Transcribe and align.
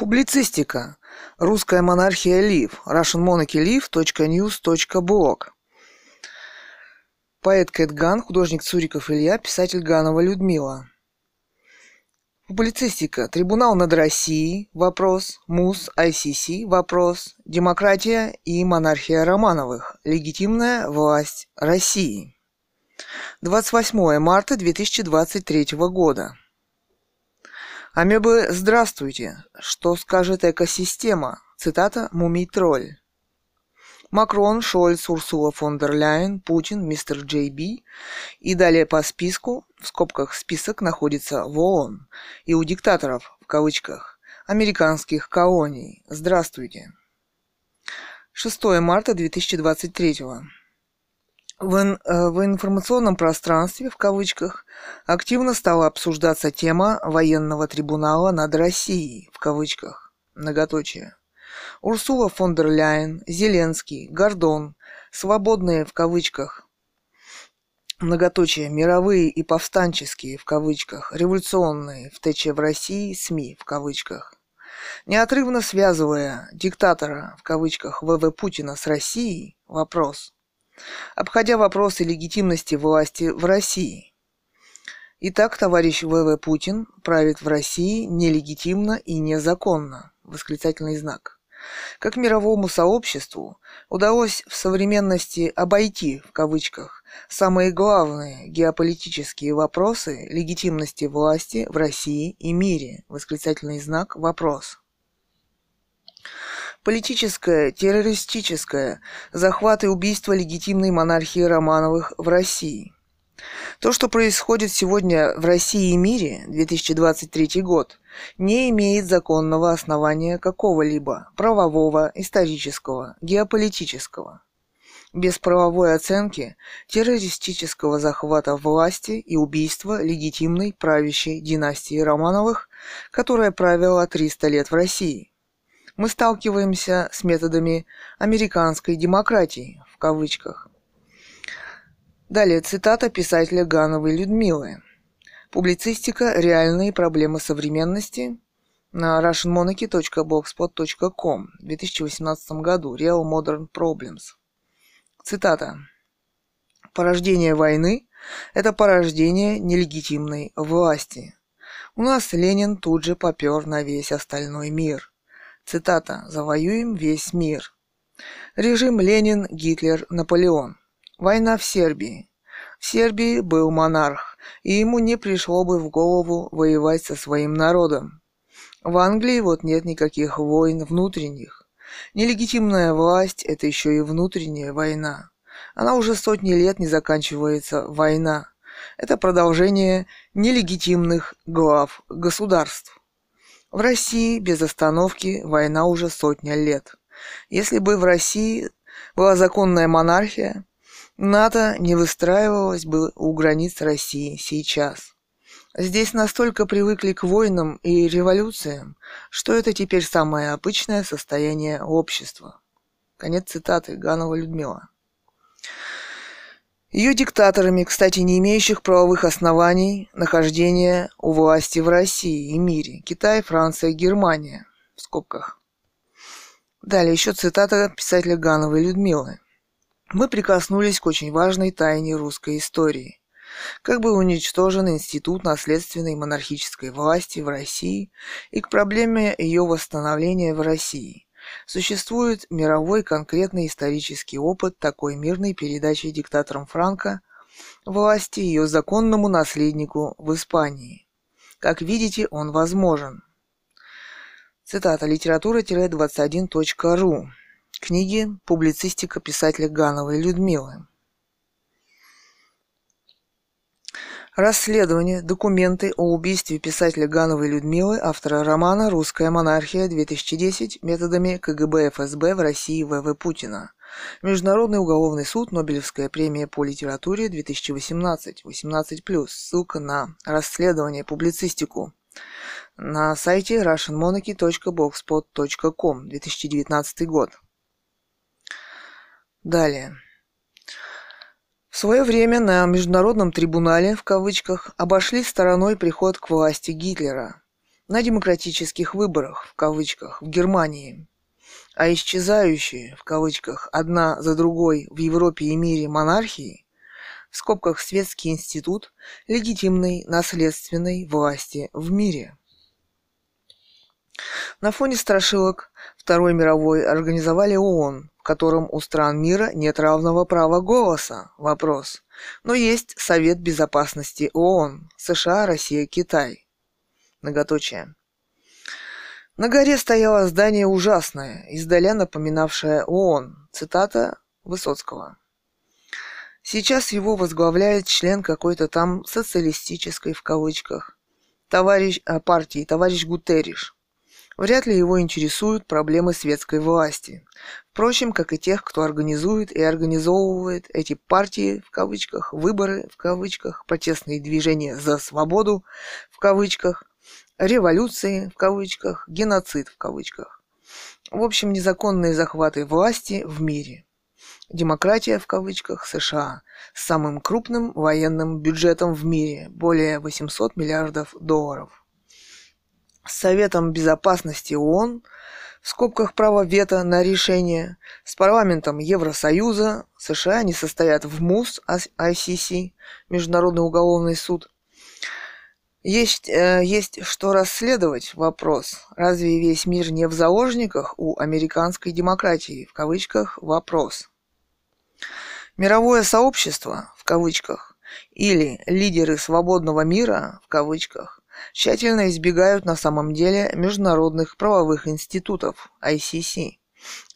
Публицистика. 0.00 0.96
Русская 1.36 1.82
монархия 1.82 2.40
Лив. 2.40 2.80
russianmonarchylive.news.blog 2.86 5.38
Поэт 7.42 7.70
Кэт 7.70 7.92
Ган, 7.92 8.22
художник 8.22 8.62
Цуриков 8.62 9.10
Илья, 9.10 9.36
писатель 9.36 9.82
Ганова 9.82 10.20
Людмила. 10.20 10.86
Публицистика. 12.48 13.28
Трибунал 13.28 13.74
над 13.74 13.92
Россией. 13.92 14.70
Вопрос. 14.72 15.38
МУС. 15.46 15.90
ICC. 15.98 16.66
Вопрос. 16.66 17.34
Демократия 17.44 18.38
и 18.46 18.64
монархия 18.64 19.26
Романовых. 19.26 19.96
Легитимная 20.04 20.88
власть 20.88 21.46
России. 21.56 22.38
28 23.42 24.18
марта 24.18 24.56
2023 24.56 25.66
года. 25.90 26.38
Амебы, 27.92 28.46
здравствуйте. 28.50 29.42
Что 29.58 29.96
скажет 29.96 30.44
экосистема? 30.44 31.42
Цитата 31.56 32.08
«Мумий 32.12 32.46
тролль». 32.46 32.98
Макрон, 34.12 34.60
Шольц, 34.60 35.10
Урсула 35.10 35.50
фон 35.50 35.76
дер 35.76 35.92
Ляйен, 35.94 36.38
Путин, 36.38 36.86
мистер 36.86 37.18
Джей 37.18 37.50
Би 37.50 37.84
и 38.38 38.54
далее 38.54 38.86
по 38.86 39.02
списку, 39.02 39.66
в 39.80 39.88
скобках 39.88 40.34
список 40.34 40.82
находится 40.82 41.42
в 41.42 41.58
ООН, 41.58 42.06
и 42.44 42.54
у 42.54 42.62
диктаторов, 42.62 43.36
в 43.40 43.46
кавычках, 43.46 44.20
американских 44.46 45.28
колоний. 45.28 46.04
Здравствуйте. 46.06 46.92
6 48.32 48.64
марта 48.80 49.14
2023 49.14 50.22
в, 51.60 51.74
э, 51.76 52.30
в 52.30 52.42
информационном 52.42 53.16
пространстве, 53.16 53.90
в 53.90 53.96
кавычках, 53.96 54.64
активно 55.06 55.52
стала 55.52 55.86
обсуждаться 55.86 56.50
тема 56.50 56.98
военного 57.04 57.68
трибунала 57.68 58.32
над 58.32 58.54
Россией, 58.54 59.30
в 59.32 59.38
кавычках, 59.38 60.12
многоточие. 60.34 61.16
Урсула 61.82 62.30
фон 62.30 62.54
дер 62.54 62.68
Ляйен, 62.68 63.22
Зеленский, 63.26 64.08
Гордон, 64.08 64.74
свободные, 65.10 65.84
в 65.84 65.92
кавычках, 65.92 66.66
многоточие, 67.98 68.70
мировые 68.70 69.28
и 69.28 69.42
повстанческие, 69.42 70.38
в 70.38 70.46
кавычках, 70.46 71.12
революционные, 71.14 72.10
в 72.10 72.20
ТЧ 72.20 72.46
в 72.46 72.58
России, 72.58 73.12
СМИ, 73.12 73.58
в 73.60 73.64
кавычках, 73.64 74.34
неотрывно 75.04 75.60
связывая 75.60 76.48
диктатора, 76.52 77.36
в 77.38 77.42
кавычках, 77.42 78.02
ВВ 78.02 78.30
Путина 78.30 78.76
с 78.76 78.86
Россией, 78.86 79.58
вопрос– 79.66 80.32
обходя 81.16 81.56
вопросы 81.56 82.04
легитимности 82.04 82.74
власти 82.74 83.24
в 83.30 83.44
России. 83.44 84.12
Итак, 85.20 85.58
товарищ 85.58 86.02
ВВ 86.02 86.38
Путин 86.38 86.86
правит 87.02 87.42
в 87.42 87.48
России 87.48 88.06
нелегитимно 88.06 88.94
и 89.04 89.18
незаконно. 89.18 90.12
Восклицательный 90.24 90.96
знак. 90.96 91.38
Как 91.98 92.16
мировому 92.16 92.68
сообществу 92.68 93.58
удалось 93.90 94.42
в 94.48 94.56
современности 94.56 95.52
обойти, 95.54 96.20
в 96.20 96.32
кавычках, 96.32 97.04
самые 97.28 97.70
главные 97.70 98.48
геополитические 98.48 99.54
вопросы 99.54 100.26
легитимности 100.30 101.04
власти 101.04 101.66
в 101.68 101.76
России 101.76 102.36
и 102.38 102.52
мире. 102.54 103.04
Восклицательный 103.08 103.80
знак 103.80 104.16
вопрос 104.16 104.78
политическое, 106.82 107.70
террористическое, 107.70 109.00
захват 109.32 109.84
и 109.84 109.88
убийство 109.88 110.32
легитимной 110.32 110.90
монархии 110.90 111.40
Романовых 111.40 112.12
в 112.16 112.28
России. 112.28 112.92
То, 113.78 113.92
что 113.92 114.08
происходит 114.08 114.70
сегодня 114.70 115.32
в 115.38 115.44
России 115.44 115.92
и 115.92 115.96
мире, 115.96 116.44
2023 116.48 117.62
год, 117.62 117.98
не 118.36 118.68
имеет 118.70 119.06
законного 119.06 119.72
основания 119.72 120.38
какого-либо 120.38 121.30
правового, 121.36 122.12
исторического, 122.14 123.16
геополитического. 123.22 124.42
Без 125.12 125.38
правовой 125.38 125.94
оценки 125.94 126.56
террористического 126.86 127.98
захвата 127.98 128.54
власти 128.56 129.12
и 129.12 129.36
убийства 129.36 130.02
легитимной 130.02 130.72
правящей 130.72 131.40
династии 131.40 131.98
Романовых, 131.98 132.68
которая 133.10 133.50
правила 133.50 134.06
300 134.06 134.48
лет 134.48 134.70
в 134.70 134.74
России– 134.74 135.28
мы 136.00 136.08
сталкиваемся 136.08 137.08
с 137.12 137.22
методами 137.24 137.84
американской 138.18 138.96
демократии, 138.96 139.82
в 139.86 139.98
кавычках. 139.98 140.68
Далее 142.30 142.62
цитата 142.62 143.10
писателя 143.10 143.66
Гановой 143.66 144.16
Людмилы. 144.16 144.82
Публицистика 145.50 146.40
«Реальные 146.40 146.94
проблемы 146.94 147.38
современности» 147.38 148.38
на 148.92 149.20
russianmonarchy.blogspot.com 149.20 151.48
в 151.58 151.64
2018 151.66 152.52
году. 152.62 152.96
Real 152.96 153.22
Modern 153.22 153.68
Problems. 153.70 154.38
Цитата. 155.22 155.80
Порождение 156.94 157.54
войны– 157.54 158.08
это 158.54 158.72
порождение 158.72 159.58
нелегитимной 159.58 160.54
власти. 160.56 161.34
У 161.94 162.02
нас 162.02 162.32
Ленин 162.32 162.78
тут 162.78 163.04
же 163.04 163.16
попер 163.16 163.66
на 163.66 163.82
весь 163.82 164.12
остальной 164.12 164.70
мир. 164.70 165.09
Цитата 165.70 166.24
«Завоюем 166.26 166.96
весь 166.96 167.32
мир». 167.32 167.72
Режим 168.56 168.98
Ленин, 168.98 169.46
Гитлер, 169.52 170.04
Наполеон. 170.10 170.78
Война 171.16 171.56
в 171.56 171.62
Сербии. 171.62 172.28
В 172.80 172.86
Сербии 172.86 173.38
был 173.38 173.70
монарх, 173.70 174.36
и 174.64 174.72
ему 174.72 174.98
не 174.98 175.16
пришло 175.16 175.64
бы 175.64 175.78
в 175.78 175.88
голову 175.88 176.48
воевать 176.50 177.04
со 177.04 177.14
своим 177.14 177.54
народом. 177.54 178.20
В 178.82 178.98
Англии 178.98 179.38
вот 179.38 179.62
нет 179.62 179.84
никаких 179.84 180.40
войн 180.40 180.84
внутренних. 180.84 181.68
Нелегитимная 182.14 182.92
власть– 182.92 183.44
это 183.44 183.68
еще 183.68 183.96
и 183.96 184.00
внутренняя 184.00 184.72
война. 184.72 185.30
Она 185.76 185.94
уже 185.94 186.16
сотни 186.16 186.52
лет 186.52 186.80
не 186.80 186.88
заканчивается 186.88 187.86
война. 187.86 188.48
Это 188.96 189.16
продолжение 189.16 190.08
нелегитимных 190.34 191.36
глав 191.46 192.02
государств. 192.08 192.99
В 193.70 193.80
России 193.80 194.40
без 194.40 194.60
остановки 194.62 195.42
война 195.44 195.86
уже 195.86 196.08
сотня 196.08 196.56
лет. 196.56 196.96
Если 197.50 197.78
бы 197.78 197.96
в 197.96 198.04
России 198.04 198.68
была 199.14 199.36
законная 199.36 199.86
монархия, 199.86 200.64
НАТО 201.16 201.76
не 201.78 201.94
выстраивалось 201.94 202.84
бы 202.84 203.12
у 203.14 203.32
границ 203.32 203.80
России 203.80 204.36
сейчас. 204.36 205.14
Здесь 205.76 206.14
настолько 206.14 206.66
привыкли 206.66 207.12
к 207.12 207.22
войнам 207.22 207.76
и 207.84 208.08
революциям, 208.08 208.96
что 209.30 209.52
это 209.52 209.72
теперь 209.72 210.04
самое 210.04 210.50
обычное 210.50 211.04
состояние 211.04 211.80
общества. 211.80 212.60
Конец 213.16 213.50
цитаты 213.50 213.96
Ганова 213.96 214.34
Людмила. 214.34 214.88
Ее 216.92 217.14
диктаторами, 217.14 217.84
кстати, 217.84 218.18
не 218.18 218.38
имеющих 218.40 218.82
правовых 218.82 219.22
оснований 219.22 220.10
нахождения 220.12 221.08
у 221.18 221.32
власти 221.32 221.78
в 221.78 221.88
России 221.88 222.52
и 222.52 222.58
мире. 222.58 223.00
Китай, 223.04 223.42
Франция, 223.42 223.92
Германия. 223.92 224.66
В 224.96 225.02
скобках. 225.02 225.60
Далее 226.82 227.12
еще 227.12 227.32
цитата 227.32 227.92
писателя 227.96 228.36
Гановой 228.36 228.82
Людмилы. 228.82 229.38
Мы 230.12 230.26
прикоснулись 230.26 230.98
к 230.98 231.06
очень 231.06 231.30
важной 231.30 231.70
тайне 231.70 232.16
русской 232.16 232.58
истории. 232.58 233.20
Как 233.82 234.00
был 234.00 234.16
уничтожен 234.16 234.88
институт 234.88 235.44
наследственной 235.44 236.16
монархической 236.16 236.90
власти 236.90 237.38
в 237.38 237.48
России 237.48 238.10
и 238.50 238.60
к 238.60 238.68
проблеме 238.68 239.32
ее 239.38 239.64
восстановления 239.64 240.54
в 240.54 240.60
России– 240.60 241.28
Существует 241.66 242.46
мировой 242.50 243.02
конкретный 243.02 243.66
исторический 243.66 244.38
опыт 244.38 244.78
такой 244.78 245.16
мирной 245.16 245.54
передачи 245.54 246.10
диктатором 246.10 246.66
Франко 246.66 247.20
власти 247.84 248.40
ее 248.40 248.66
законному 248.66 249.28
наследнику 249.28 250.14
в 250.18 250.34
Испании. 250.34 251.06
Как 251.58 251.82
видите, 251.82 252.26
он 252.30 252.52
возможен. 252.52 253.22
Цитата 254.64 255.06
литература-21.ру 255.06 257.28
Книги 257.80 258.28
«Публицистика 258.44 259.20
писателя 259.20 259.68
Гановой 259.68 260.22
Людмилы». 260.22 260.86
Расследование. 264.36 265.22
Документы 265.22 265.92
о 265.96 266.14
убийстве 266.14 266.60
писателя 266.60 267.08
Гановой 267.08 267.50
Людмилы, 267.50 267.98
автора 268.00 268.44
романа 268.44 268.88
«Русская 268.88 269.28
монархия-2010. 269.28 270.78
Методами 270.82 271.36
КГБ 271.36 271.90
ФСБ 271.90 272.36
в 272.36 272.40
России 272.40 272.84
В.В. 272.84 273.12
Путина». 273.14 273.72
Международный 274.22 274.78
уголовный 274.78 275.26
суд, 275.26 275.50
Нобелевская 275.50 276.08
премия 276.08 276.46
по 276.46 276.62
литературе 276.62 277.28
2018, 277.28 278.44
18+. 278.44 279.26
Ссылка 279.28 279.80
на 279.80 280.14
расследование, 280.24 281.02
публицистику 281.02 281.92
на 282.76 283.16
сайте 283.16 283.60
russianmonarchy.blogspot.com 283.62 286.08
2019 286.08 287.06
год. 287.08 287.30
Далее. 289.42 289.96
Свое 291.80 292.04
время 292.04 292.40
на 292.40 292.66
Международном 292.66 293.32
трибунале, 293.32 293.96
в 293.96 294.02
кавычках, 294.02 294.74
обошли 294.76 295.24
стороной 295.24 295.78
приход 295.78 296.18
к 296.18 296.28
власти 296.28 296.72
Гитлера. 296.72 297.40
на 297.88 298.02
демократических 298.02 298.94
выборах, 298.94 299.46
в 299.46 299.54
кавычках, 299.54 300.20
в 300.20 300.26
Германии, 300.26 301.08
а 301.74 301.90
исчезающие, 301.90 302.96
в 302.96 303.04
кавычках, 303.04 303.70
одна 303.72 304.20
за 304.20 304.34
другой 304.34 304.88
в 304.90 304.98
Европе 304.98 305.46
и 305.46 305.56
мире 305.56 305.88
монархии, 305.88 306.66
в 307.30 307.38
скобках 307.38 307.80
светский 307.80 308.28
институт 308.28 308.92
легитимной 309.26 310.04
наследственной 310.06 311.06
власти 311.06 311.70
в 311.72 311.90
мире. 311.90 312.36
На 314.60 314.70
фоне 314.70 314.96
страшилок 314.96 315.69
Второй 316.10 316.34
мировой 316.34 316.84
организовали 316.84 317.54
ООН, 317.54 318.10
в 318.18 318.22
котором 318.24 318.68
у 318.72 318.80
стран 318.80 319.22
мира 319.22 319.52
нет 319.54 319.78
равного 319.78 320.24
права 320.24 320.60
голоса. 320.60 321.30
Вопрос. 321.38 322.02
Но 322.42 322.52
есть 322.52 322.98
Совет 322.98 323.38
Безопасности 323.38 324.28
ООН, 324.32 324.90
США, 324.96 325.46
Россия, 325.46 325.86
Китай. 325.86 326.48
Многоточие. 327.22 327.94
На 329.36 329.48
горе 329.48 329.78
стояло 329.78 330.26
здание 330.26 330.66
ужасное, 330.66 331.46
издаля 331.48 331.94
напоминавшее 331.94 332.82
ООН. 332.82 333.48
Цитата 333.52 334.18
Высоцкого. 334.42 335.16
Сейчас 336.42 336.90
его 336.90 337.14
возглавляет 337.14 337.86
член 337.86 338.24
какой-то 338.24 338.66
там 338.66 339.04
социалистической 339.04 340.12
в 340.12 340.24
кавычках 340.24 340.98
товарищ, 341.48 342.00
а, 342.04 342.18
партии, 342.18 342.64
товарищ 342.64 343.06
Гутерриш. 343.06 343.76
Вряд 344.40 344.64
ли 344.64 344.74
его 344.74 344.98
интересуют 344.98 345.66
проблемы 345.66 346.14
светской 346.14 346.60
власти. 346.60 347.26
Впрочем, 347.72 348.10
как 348.10 348.32
и 348.32 348.38
тех, 348.38 348.64
кто 348.64 348.80
организует 348.80 349.52
и 349.52 349.62
организовывает 349.62 350.64
эти 350.72 350.94
партии, 350.94 351.62
в 351.66 351.70
кавычках, 351.70 352.32
выборы, 352.32 352.88
в 352.90 352.96
кавычках, 352.96 353.66
протестные 353.66 354.18
движения 354.18 354.76
за 354.76 354.96
свободу, 354.96 355.62
в 356.10 356.18
кавычках, 356.18 356.84
революции, 357.36 358.30
в 358.34 358.38
кавычках, 358.38 359.04
геноцид, 359.08 359.68
в 359.68 359.76
кавычках. 359.76 360.42
В 361.10 361.22
общем, 361.22 361.52
незаконные 361.52 362.14
захваты 362.14 362.64
власти 362.64 363.22
в 363.26 363.42
мире. 363.42 363.84
Демократия, 364.48 365.18
в 365.18 365.26
кавычках, 365.26 365.84
США 365.84 366.40
с 366.72 366.86
самым 366.86 367.20
крупным 367.20 367.72
военным 367.74 368.40
бюджетом 368.40 368.94
в 368.94 369.04
мире, 369.04 369.48
более 369.50 369.98
800 369.98 370.56
миллиардов 370.56 371.14
долларов. 371.20 371.79
Советом 373.06 373.72
Безопасности 373.72 374.54
ООН– 374.54 375.02
в 375.60 375.68
скобках 375.68 376.14
право 376.14 376.44
вето 376.44 376.82
на 376.84 377.02
решение, 377.02 377.76
с 378.04 378.16
парламентом 378.16 378.78
Евросоюза, 378.78 379.84
США 379.98 380.42
не 380.42 380.54
состоят 380.54 381.04
в 381.04 381.22
МУС, 381.22 381.60
ICC, 381.68 382.72
Международный 383.10 383.62
уголовный 383.62 384.16
суд. 384.16 384.50
Есть, 385.82 386.28
э, 386.28 386.62
есть 386.64 387.04
что 387.04 387.32
расследовать 387.32 388.14
вопрос. 388.14 388.86
Разве 388.96 389.38
весь 389.38 389.66
мир 389.66 389.92
не 389.92 390.06
в 390.08 390.12
заложниках 390.12 390.94
у 390.98 391.18
американской 391.18 391.92
демократии? 391.92 392.66
В 392.66 392.72
кавычках 392.72 393.38
вопрос. 393.40 394.10
Мировое 395.56 396.02
сообщество, 396.02 396.92
в 396.96 397.04
кавычках, 397.04 397.76
или 398.12 398.62
лидеры 398.66 399.18
свободного 399.18 399.82
мира, 399.82 400.40
в 400.44 400.48
кавычках, 400.48 401.19
тщательно 401.52 402.08
избегают 402.08 402.64
на 402.64 402.76
самом 402.76 403.14
деле 403.14 403.50
международных 403.54 404.36
правовых 404.36 404.88
институтов 404.88 405.72
ICC 405.82 406.58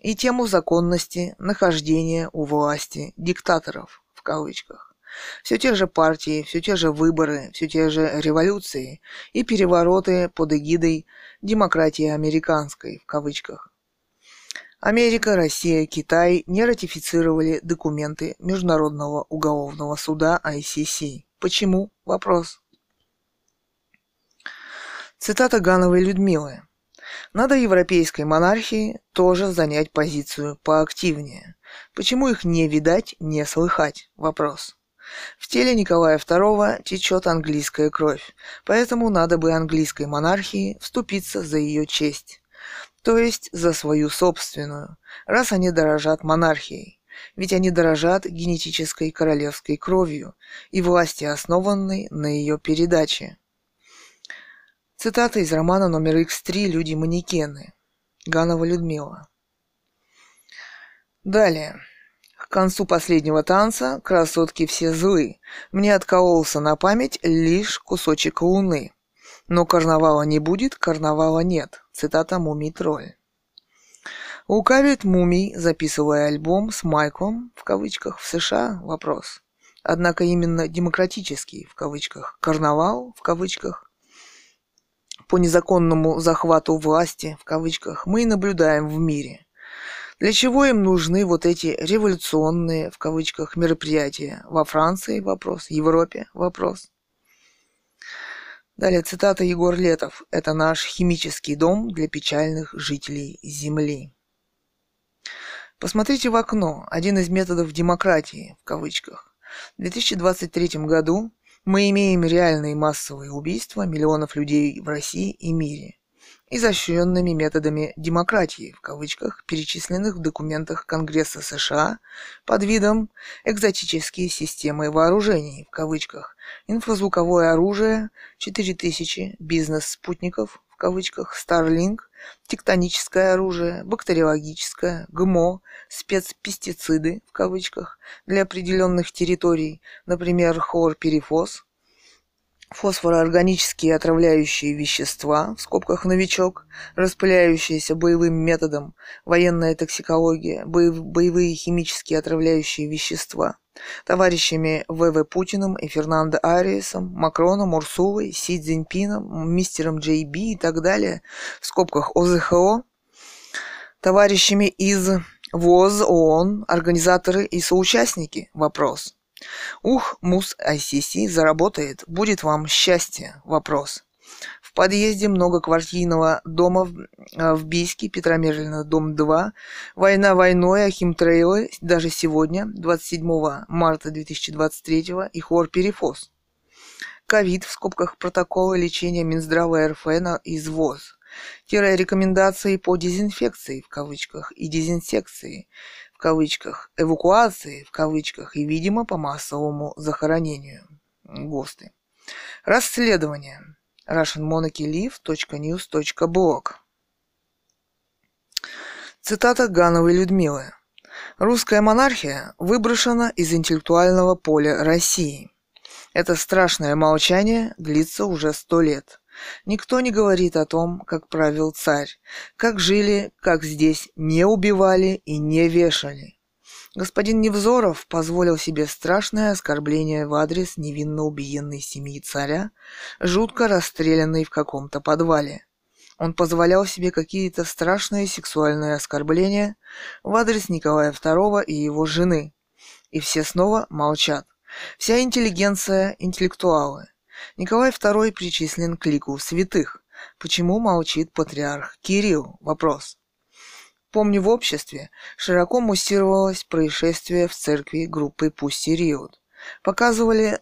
и 0.00 0.14
тему 0.14 0.46
законности 0.46 1.34
нахождения 1.38 2.28
у 2.32 2.44
власти 2.44 3.12
диктаторов 3.16 4.02
в 4.14 4.22
кавычках. 4.22 4.94
Все 5.42 5.58
те 5.58 5.74
же 5.74 5.86
партии, 5.86 6.42
все 6.42 6.60
те 6.60 6.76
же 6.76 6.90
выборы, 6.90 7.50
все 7.52 7.68
те 7.68 7.88
же 7.88 8.20
революции 8.20 9.00
и 9.32 9.44
перевороты 9.44 10.28
под 10.28 10.52
эгидой 10.52 11.06
демократии 11.40 12.08
американской 12.08 13.00
в 13.02 13.06
кавычках. 13.06 13.70
Америка, 14.80 15.34
Россия, 15.34 15.86
Китай 15.86 16.44
не 16.46 16.64
ратифицировали 16.64 17.58
документы 17.62 18.36
Международного 18.38 19.24
уголовного 19.30 19.96
суда 19.96 20.38
ICC. 20.44 21.24
Почему? 21.38 21.90
Вопрос. 22.04 22.60
Цитата 25.26 25.58
Гановой 25.58 26.04
Людмилы. 26.04 26.60
Надо 27.32 27.54
европейской 27.54 28.26
монархии 28.26 29.00
тоже 29.14 29.52
занять 29.52 29.90
позицию 29.90 30.58
поактивнее. 30.62 31.54
Почему 31.94 32.28
их 32.28 32.44
не 32.44 32.68
видать, 32.68 33.16
не 33.20 33.46
слыхать? 33.46 34.10
Вопрос. 34.16 34.76
В 35.38 35.48
теле 35.48 35.74
Николая 35.74 36.18
II 36.18 36.82
течет 36.82 37.26
английская 37.26 37.88
кровь, 37.88 38.34
поэтому 38.66 39.08
надо 39.08 39.38
бы 39.38 39.52
английской 39.52 40.04
монархии 40.04 40.76
вступиться 40.78 41.40
за 41.40 41.56
ее 41.56 41.86
честь, 41.86 42.42
то 43.00 43.16
есть 43.16 43.48
за 43.50 43.72
свою 43.72 44.10
собственную, 44.10 44.98
раз 45.24 45.52
они 45.52 45.70
дорожат 45.70 46.22
монархией. 46.22 47.00
Ведь 47.34 47.54
они 47.54 47.70
дорожат 47.70 48.26
генетической 48.26 49.10
королевской 49.10 49.78
кровью 49.78 50.34
и 50.70 50.82
власти, 50.82 51.24
основанной 51.24 52.08
на 52.10 52.26
ее 52.26 52.58
передаче. 52.58 53.38
Цитата 55.04 55.38
из 55.38 55.52
романа 55.52 55.88
номер 55.88 56.16
X3 56.16 56.68
«Люди-манекены». 56.68 57.74
Ганова 58.24 58.64
Людмила. 58.64 59.28
Далее. 61.24 61.76
К 62.38 62.48
концу 62.48 62.86
последнего 62.86 63.42
танца 63.42 64.00
красотки 64.02 64.64
все 64.64 64.94
злы. 64.94 65.40
Мне 65.72 65.94
откололся 65.94 66.58
на 66.60 66.74
память 66.76 67.18
лишь 67.22 67.80
кусочек 67.80 68.40
луны. 68.40 68.94
Но 69.46 69.66
карнавала 69.66 70.22
не 70.22 70.38
будет, 70.38 70.74
карнавала 70.76 71.40
нет. 71.40 71.84
Цитата 71.92 72.38
«Мумий 72.38 72.72
тролль». 72.72 73.12
Лукавит 74.48 75.04
мумий, 75.04 75.54
записывая 75.54 76.28
альбом 76.28 76.70
с 76.70 76.82
Майклом, 76.82 77.52
в 77.56 77.64
кавычках, 77.64 78.20
в 78.20 78.26
США, 78.26 78.80
вопрос. 78.82 79.42
Однако 79.82 80.24
именно 80.24 80.66
демократический, 80.66 81.66
в 81.66 81.74
кавычках, 81.74 82.38
карнавал, 82.40 83.12
в 83.18 83.20
кавычках, 83.20 83.90
по 85.28 85.38
незаконному 85.38 86.20
захвату 86.20 86.76
власти, 86.76 87.36
в 87.40 87.44
кавычках, 87.44 88.06
мы 88.06 88.22
и 88.22 88.26
наблюдаем 88.26 88.88
в 88.88 88.98
мире. 88.98 89.46
Для 90.20 90.32
чего 90.32 90.64
им 90.64 90.82
нужны 90.82 91.26
вот 91.26 91.44
эти 91.44 91.76
революционные, 91.78 92.90
в 92.90 92.98
кавычках, 92.98 93.56
мероприятия? 93.56 94.44
Во 94.48 94.64
Франции 94.64 95.20
вопрос, 95.20 95.66
в 95.66 95.70
Европе 95.70 96.26
вопрос. 96.34 96.90
Далее 98.76 99.02
цитата 99.02 99.44
Егор 99.44 99.74
Летов. 99.74 100.22
Это 100.30 100.52
наш 100.52 100.84
химический 100.84 101.54
дом 101.54 101.90
для 101.90 102.08
печальных 102.08 102.74
жителей 102.74 103.38
Земли. 103.42 104.12
Посмотрите 105.78 106.28
в 106.30 106.36
окно. 106.36 106.86
Один 106.90 107.18
из 107.18 107.28
методов 107.28 107.72
демократии, 107.72 108.56
в 108.60 108.64
кавычках. 108.64 109.36
В 109.76 109.82
2023 109.82 110.80
году 110.86 111.30
мы 111.64 111.88
имеем 111.90 112.24
реальные 112.24 112.74
массовые 112.74 113.30
убийства 113.32 113.82
миллионов 113.86 114.36
людей 114.36 114.80
в 114.80 114.88
России 114.88 115.30
и 115.30 115.52
мире, 115.52 115.96
изощренными 116.50 117.30
методами 117.30 117.94
«демократии», 117.96 118.72
в 118.72 118.80
кавычках, 118.82 119.44
перечисленных 119.46 120.16
в 120.16 120.18
документах 120.18 120.84
Конгресса 120.84 121.40
США 121.40 122.00
под 122.44 122.64
видом 122.64 123.08
«экзотические 123.44 124.28
системы 124.28 124.90
вооружений», 124.90 125.66
в 125.66 125.70
кавычках, 125.70 126.36
инфразвуковое 126.66 127.52
оружие, 127.52 128.10
4000 128.38 129.36
бизнес-спутников, 129.38 130.62
в 130.74 130.76
кавычках, 130.76 131.36
Starlink, 131.38 132.00
тектоническое 132.48 133.34
оружие, 133.34 133.84
бактериологическое, 133.84 135.06
ГМО, 135.08 135.60
спецпестициды, 135.88 137.22
в 137.28 137.32
кавычках, 137.32 137.98
для 138.26 138.42
определенных 138.42 139.12
территорий, 139.12 139.80
например, 140.04 140.58
хлорперифос, 140.58 141.64
фосфороорганические 142.70 143.94
отравляющие 143.94 144.74
вещества, 144.74 145.54
в 145.54 145.60
скобках 145.60 146.04
новичок, 146.04 146.66
распыляющиеся 146.96 147.94
боевым 147.94 148.34
методом, 148.34 148.96
военная 149.24 149.76
токсикология, 149.76 150.66
боевые 150.66 151.54
химические 151.54 152.18
отравляющие 152.18 152.88
вещества, 152.88 153.58
товарищами 154.04 154.84
В.В. 154.88 155.24
Путиным 155.24 155.76
и 155.76 155.88
Фернандо 155.88 156.38
Ариесом, 156.42 157.12
Макроном, 157.14 157.74
Урсулой, 157.74 158.32
Си 158.32 158.60
Цзиньпином, 158.60 159.50
мистером 159.50 159.98
Джей 159.98 160.24
Би 160.24 160.52
и 160.52 160.56
так 160.56 160.82
далее, 160.82 161.22
в 161.60 161.66
скобках 161.66 162.12
ОЗХО, 162.14 162.82
товарищами 164.00 164.66
из 164.66 165.10
ВОЗ, 165.52 166.02
ООН, 166.02 166.64
организаторы 166.68 167.44
и 167.44 167.60
соучастники? 167.60 168.50
Вопрос. 168.54 169.14
Ух, 169.82 170.16
МУС 170.20 170.56
ICC 170.58 171.28
заработает, 171.28 172.04
будет 172.06 172.42
вам 172.42 172.66
счастье. 172.66 173.40
Вопрос. 173.44 174.04
Подъезде 174.74 175.28
многоквартирного 175.28 176.40
дома 176.44 176.84
в, 176.84 176.98
э, 177.36 177.54
в 177.54 177.64
Бийске, 177.64 178.08
Петра 178.08 178.36
Мерлина, 178.36 178.84
дом 178.84 179.14
2, 179.14 179.52
война 179.94 180.34
войной, 180.34 180.84
а 180.86 180.90
химтрейлы 180.90 181.70
даже 181.80 182.10
сегодня, 182.10 182.66
27 182.66 183.64
марта 183.68 184.10
2023, 184.10 185.28
и 185.32 185.40
хор 185.40 185.68
Перефос. 185.68 186.32
ковид 187.26 187.64
в 187.64 187.70
скобках 187.70 188.18
протоколы 188.18 188.76
лечения 188.78 189.24
Минздрава 189.24 189.88
РФ 189.88 190.04
на 190.06 190.40
извоз, 190.44 191.18
рекомендации 191.70 192.76
по 192.76 192.96
дезинфекции 192.96 193.80
в 193.80 193.88
кавычках 193.88 194.52
и 194.52 194.68
дезинсекции 194.68 195.68
в 196.12 196.18
кавычках, 196.18 196.90
эвакуации 196.96 197.84
в 197.84 197.90
кавычках 197.90 198.56
и, 198.56 198.64
видимо, 198.64 199.04
по 199.06 199.16
массовому 199.16 199.94
захоронению. 199.96 200.86
ГОСТы. 201.24 201.92
Расследование. 202.64 203.76
russianmonarchylive.news.blog 204.08 206.62
Цитата 209.22 209.68
Гановой 209.68 210.14
Людмилы. 210.14 210.72
Русская 211.38 211.80
монархия 211.80 212.54
выброшена 212.58 213.30
из 213.30 213.54
интеллектуального 213.54 214.34
поля 214.34 214.84
России. 214.84 215.50
Это 216.12 216.36
страшное 216.36 216.94
молчание 216.94 217.74
длится 217.78 218.26
уже 218.26 218.52
сто 218.52 218.82
лет. 218.82 219.22
Никто 219.64 220.00
не 220.00 220.10
говорит 220.10 220.56
о 220.56 220.66
том, 220.66 221.00
как 221.00 221.28
правил 221.28 221.72
царь, 221.72 222.10
как 222.56 222.78
жили, 222.78 223.32
как 223.40 223.64
здесь 223.64 224.10
не 224.16 224.44
убивали 224.44 225.22
и 225.24 225.38
не 225.38 225.66
вешали. 225.68 226.38
Господин 226.96 227.40
Невзоров 227.40 228.06
позволил 228.06 228.56
себе 228.56 228.86
страшное 228.86 229.50
оскорбление 229.50 230.28
в 230.28 230.34
адрес 230.34 230.76
невинно 230.76 231.24
убиенной 231.24 231.80
семьи 231.80 232.20
царя, 232.20 232.70
жутко 233.18 233.66
расстрелянной 233.66 234.44
в 234.44 234.50
каком-то 234.50 235.00
подвале. 235.00 235.66
Он 236.18 236.34
позволял 236.34 236.86
себе 236.86 237.10
какие-то 237.10 237.64
страшные 237.64 238.28
сексуальные 238.28 238.94
оскорбления 238.94 239.74
в 240.22 240.36
адрес 240.36 240.68
Николая 240.68 241.10
II 241.10 241.64
и 241.64 241.74
его 241.74 242.06
жены. 242.06 242.54
И 243.10 243.18
все 243.18 243.42
снова 243.42 243.86
молчат. 243.90 244.46
Вся 244.96 245.20
интеллигенция– 245.20 246.14
интеллектуалы. 246.20 247.08
Николай 247.56 247.90
II 247.90 248.30
причислен 248.30 248.96
к 248.96 249.06
лику 249.06 249.36
святых. 249.38 250.00
Почему 250.38 250.78
молчит 250.78 251.32
патриарх 251.32 251.98
Кирилл? 252.00 252.56
Вопрос. 252.60 253.18
Помню, 254.14 254.40
в 254.40 254.48
обществе 254.48 255.10
широко 255.36 255.80
муссировалось 255.80 256.62
происшествие 256.62 257.48
в 257.48 257.52
церкви 257.52 258.06
группы 258.06 258.52
Пусси 258.52 258.94
Риот. 258.94 259.40
Показывали 259.82 260.60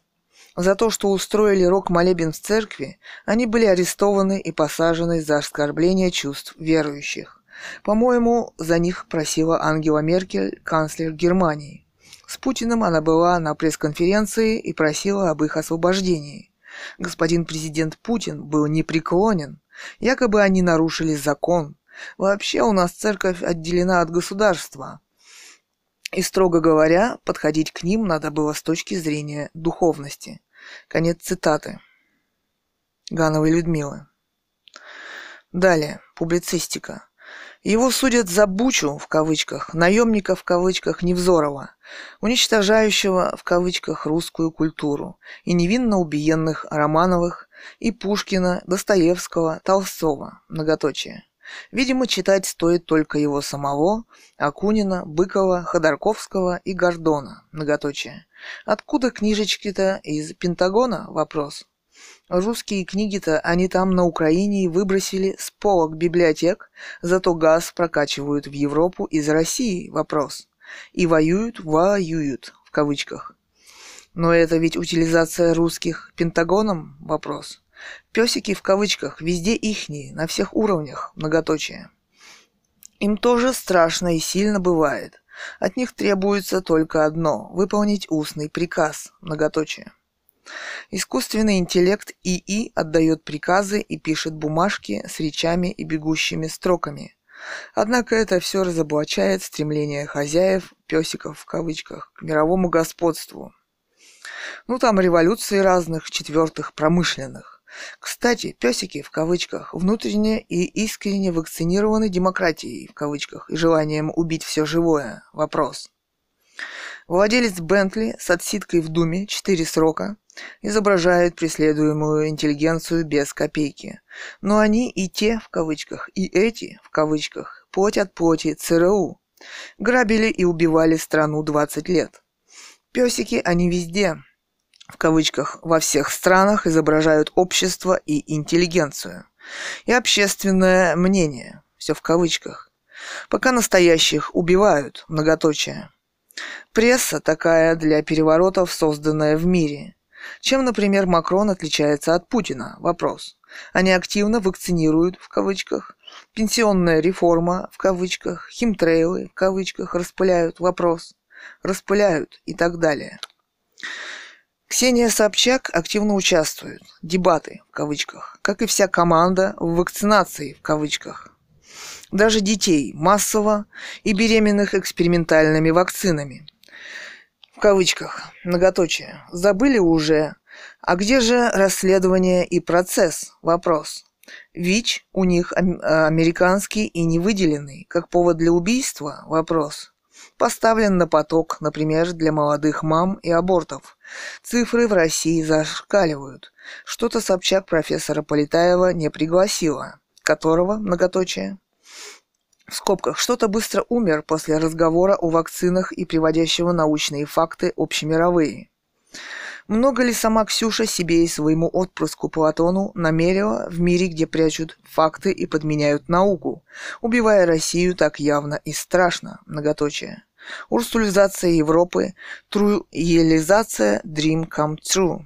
за 0.57 0.75
то, 0.75 0.89
что 0.89 1.11
устроили 1.11 1.65
рок-молебен 1.65 2.33
в 2.33 2.41
церкви, 2.41 2.99
они 3.27 3.45
были 3.45 3.67
арестованы 3.67 4.41
и 4.41 4.53
посажены 4.53 5.21
за 5.21 5.37
оскорбление 5.37 6.11
чувств 6.11 6.55
верующих. 6.59 7.43
По-моему, 7.85 8.55
за 8.57 8.79
них 8.79 9.07
просила 9.11 9.63
Ангела 9.63 9.99
Меркель, 9.99 10.59
канцлер 10.65 11.13
Германии. 11.13 11.87
С 12.27 12.39
Путиным 12.39 12.83
она 12.83 13.03
была 13.03 13.39
на 13.39 13.55
пресс-конференции 13.55 14.59
и 14.61 14.73
просила 14.73 15.29
об 15.29 15.45
их 15.45 15.59
освобождении. 15.59 16.51
Господин 16.97 17.45
президент 17.45 17.99
Путин 17.99 18.45
был 18.45 18.67
непреклонен. 18.67 19.61
Якобы 20.01 20.41
они 20.41 20.63
нарушили 20.63 21.15
закон. 21.15 21.77
Вообще 22.19 22.63
у 22.63 22.73
нас 22.73 22.93
церковь 22.93 23.43
отделена 23.43 24.01
от 24.01 24.11
государства. 24.11 25.01
И, 26.13 26.23
строго 26.23 26.61
говоря, 26.61 27.19
подходить 27.25 27.73
к 27.73 27.83
ним 27.83 28.07
надо 28.07 28.31
было 28.31 28.53
с 28.53 28.63
точки 28.63 28.95
зрения 28.95 29.51
духовности. 29.55 30.41
Конец 30.89 31.23
цитаты. 31.23 31.81
Гановой 33.11 33.51
Людмилы. 33.51 34.07
Далее. 35.53 36.01
Публицистика. 36.15 37.09
Его 37.63 37.93
судят 37.93 38.29
за 38.29 38.47
бучу, 38.47 38.99
в 38.99 39.07
кавычках, 39.07 39.73
наемника, 39.73 40.35
в 40.35 40.43
кавычках, 40.43 41.03
Невзорова, 41.03 41.71
уничтожающего, 42.21 43.37
в 43.37 43.45
кавычках, 43.45 44.05
русскую 44.05 44.51
культуру, 44.51 45.19
и 45.45 45.53
невинно 45.53 45.99
убиенных 45.99 46.67
Романовых, 46.71 47.49
и 47.79 47.93
Пушкина, 47.93 48.63
Достоевского, 48.67 49.61
Толстого, 49.63 50.41
многоточие. 50.49 51.25
Видимо, 51.71 52.07
читать 52.07 52.47
стоит 52.47 52.87
только 52.87 53.19
его 53.19 53.41
самого, 53.41 54.05
Акунина, 54.37 55.05
Быкова, 55.07 55.63
Ходорковского 55.63 56.61
и 56.65 56.73
Гордона, 56.73 57.45
многоточие. 57.53 58.27
Откуда 58.65 59.11
книжечки-то 59.11 60.01
из 60.03 60.35
Пентагона? 60.35 61.07
Вопрос. 61.09 61.67
Русские 62.29 62.85
книги-то 62.85 63.41
они 63.41 63.69
там 63.69 63.91
на 63.91 64.05
Украине 64.05 64.69
выбросили 64.69 65.37
с 65.39 65.51
полок 65.51 65.97
библиотек, 65.97 66.71
зато 67.03 67.35
газ 67.35 67.73
прокачивают 67.73 68.47
в 68.47 68.53
Европу 68.53 69.05
из 69.05 69.29
России. 69.29 69.91
Вопрос. 69.91 70.49
И 70.93 71.07
воюют, 71.07 71.61
воюют, 71.61 72.55
в 72.65 72.71
кавычках. 72.71 73.37
Но 74.15 74.33
это 74.33 74.59
ведь 74.59 74.77
утилизация 74.77 75.55
русских 75.55 76.13
Пентагоном? 76.17 76.97
Вопрос. 77.01 77.62
Песики 78.13 78.55
в 78.55 78.63
кавычках 78.63 79.21
везде 79.21 79.55
ихние, 79.55 80.13
на 80.15 80.27
всех 80.27 80.55
уровнях, 80.55 81.13
многоточие. 81.15 81.91
Им 82.99 83.17
тоже 83.17 83.53
страшно 83.53 84.17
и 84.17 84.21
сильно 84.21 84.61
бывает. 84.61 85.23
От 85.59 85.77
них 85.77 85.93
требуется 85.93 86.61
только 86.61 87.05
одно– 87.05 87.49
выполнить 87.53 88.07
устный 88.11 88.49
приказ, 88.49 89.13
многоточие. 89.21 89.93
Искусственный 90.91 91.59
интеллект 91.59 92.13
ИИ 92.23 92.73
отдает 92.75 93.25
приказы 93.25 93.81
и 93.81 93.99
пишет 93.99 94.35
бумажки 94.35 95.05
с 95.09 95.21
речами 95.21 95.73
и 95.73 95.85
бегущими 95.85 96.49
строками. 96.49 97.17
Однако 97.75 98.15
это 98.15 98.41
все 98.41 98.63
разоблачает 98.63 99.43
стремление 99.43 100.07
хозяев, 100.07 100.73
песиков 100.87 101.39
в 101.39 101.45
кавычках, 101.45 102.13
к 102.15 102.23
мировому 102.23 102.69
господству. 102.69 103.53
Ну 104.67 104.79
там 104.79 105.01
революции 105.01 105.59
разных, 105.59 106.11
четвертых, 106.11 106.75
промышленных. 106.75 107.52
Кстати, 107.99 108.57
песики 108.59 109.03
в 109.03 109.11
кавычках 109.11 109.75
внутренне 109.75 110.41
и 110.41 110.65
искренне 110.65 111.33
вакцинированы 111.33 112.09
демократией 112.09 112.89
в 112.89 112.95
кавычках 112.95 113.51
и 113.51 113.57
желанием 113.57 114.13
убить 114.15 114.45
все 114.45 114.65
живое. 114.65 115.25
Вопрос. 115.33 115.91
Владелец 117.09 117.61
Бентли 117.61 118.17
с 118.19 118.31
отсидкой 118.31 118.81
в 118.81 118.89
Думе 118.89 119.27
4 119.27 119.67
срока 119.67 120.17
изображает 120.63 121.37
преследуемую 121.37 122.29
интеллигенцию 122.29 123.05
без 123.05 123.35
копейки. 123.35 124.01
Но 124.41 124.59
они 124.59 124.91
и 124.91 125.09
те, 125.09 125.39
в 125.39 125.49
кавычках, 125.49 126.09
и 126.15 126.27
эти, 126.27 126.81
в 126.83 126.91
кавычках, 126.91 127.67
плоть 127.71 127.99
от 127.99 128.15
плоти 128.15 128.55
ЦРУ. 128.55 129.21
Грабили 129.79 130.29
и 130.29 130.45
убивали 130.45 130.97
страну 130.97 131.43
20 131.43 131.89
лет. 131.89 132.23
Песики 132.93 133.41
они 133.45 133.69
везде, 133.69 134.17
в 134.89 134.97
кавычках, 134.97 135.59
во 135.63 135.81
всех 135.81 136.11
странах 136.11 136.67
изображают 136.67 137.33
общество 137.35 138.01
и 138.07 138.35
интеллигенцию. 138.35 139.25
И 139.87 139.93
общественное 139.93 140.97
мнение, 140.97 141.63
все 141.77 141.95
в 141.95 142.03
кавычках. 142.03 142.71
Пока 143.29 143.53
настоящих 143.53 144.35
убивают, 144.35 145.05
многоточие. 145.09 145.91
Пресса 146.73 147.21
такая 147.21 147.75
для 147.77 148.03
переворотов, 148.03 148.73
созданная 148.73 149.37
в 149.37 149.47
мире. 149.47 149.97
Чем, 150.41 150.65
например, 150.65 151.07
Макрон 151.07 151.51
отличается 151.51 152.15
от 152.15 152.29
Путина? 152.29 152.77
Вопрос. 152.79 153.37
Они 153.73 153.91
активно 153.91 154.41
вакцинируют, 154.41 155.17
в 155.21 155.29
кавычках, 155.29 155.97
пенсионная 156.33 157.01
реформа, 157.01 157.69
в 157.73 157.79
кавычках, 157.79 158.49
химтрейлы, 158.51 159.29
в 159.29 159.35
кавычках, 159.35 159.95
распыляют, 159.95 160.61
вопрос, 160.61 161.15
распыляют 161.63 162.41
и 162.47 162.55
так 162.55 162.79
далее. 162.79 163.19
Ксения 164.73 165.11
Собчак 165.11 165.69
активно 165.75 166.15
участвует, 166.15 166.81
дебаты, 167.03 167.61
в 167.69 167.73
кавычках, 167.73 168.39
как 168.41 168.63
и 168.63 168.67
вся 168.67 168.89
команда 168.89 169.55
в 169.59 169.75
вакцинации, 169.75 170.55
в 170.55 170.63
кавычках. 170.63 171.29
Даже 172.11 172.41
детей 172.41 172.95
массово 172.95 173.67
и 174.03 174.15
беременных 174.15 174.75
экспериментальными 174.75 175.69
вакцинами 175.69 176.47
кавычках, 177.63 178.33
многоточие, 178.43 179.25
забыли 179.31 179.79
уже. 179.79 180.35
А 180.81 180.97
где 180.97 181.21
же 181.21 181.49
расследование 181.51 182.45
и 182.45 182.59
процесс? 182.59 183.35
Вопрос. 183.41 184.05
ВИЧ 184.53 185.07
у 185.13 185.23
них 185.23 185.53
американский 185.53 186.87
и 186.87 187.05
не 187.05 187.21
выделенный, 187.21 187.87
как 187.89 188.09
повод 188.09 188.37
для 188.37 188.51
убийства? 188.51 189.23
Вопрос. 189.27 189.92
Поставлен 190.43 190.99
на 190.99 191.07
поток, 191.07 191.59
например, 191.61 192.15
для 192.15 192.33
молодых 192.33 192.83
мам 192.83 193.15
и 193.23 193.31
абортов. 193.31 193.97
Цифры 194.43 194.89
в 194.89 194.93
России 194.93 195.41
зашкаливают. 195.41 196.53
Что-то 196.85 197.21
Собчак 197.21 197.67
профессора 197.67 198.23
Полетаева 198.23 198.93
не 198.93 199.09
пригласила, 199.09 200.01
которого, 200.25 200.79
многоточие, 200.79 201.59
в 202.67 202.75
скобках, 202.75 203.19
что-то 203.19 203.47
быстро 203.47 203.85
умер 203.89 204.25
после 204.27 204.59
разговора 204.59 205.15
о 205.15 205.31
вакцинах 205.31 205.93
и 205.93 206.05
приводящего 206.05 206.73
научные 206.73 207.25
факты 207.25 207.73
общемировые. 207.77 208.69
Много 209.69 210.03
ли 210.03 210.13
сама 210.13 210.45
Ксюша 210.45 210.87
себе 210.87 211.23
и 211.23 211.29
своему 211.29 211.71
отпрыску 211.73 212.29
Платону 212.29 212.91
намерила 212.95 213.69
в 213.71 213.81
мире, 213.81 214.09
где 214.09 214.27
прячут 214.27 214.77
факты 214.83 215.31
и 215.31 215.47
подменяют 215.47 216.09
науку, 216.09 216.65
убивая 217.01 217.47
Россию 217.47 217.95
так 217.95 218.19
явно 218.19 218.61
и 218.65 218.73
страшно, 218.73 219.39
многоточие. 219.47 220.25
Урсулизация 220.69 221.51
Европы, 221.51 222.15
труелизация 222.49 224.01
Dream 224.05 224.49
Come 224.49 224.77
True. 224.79 225.25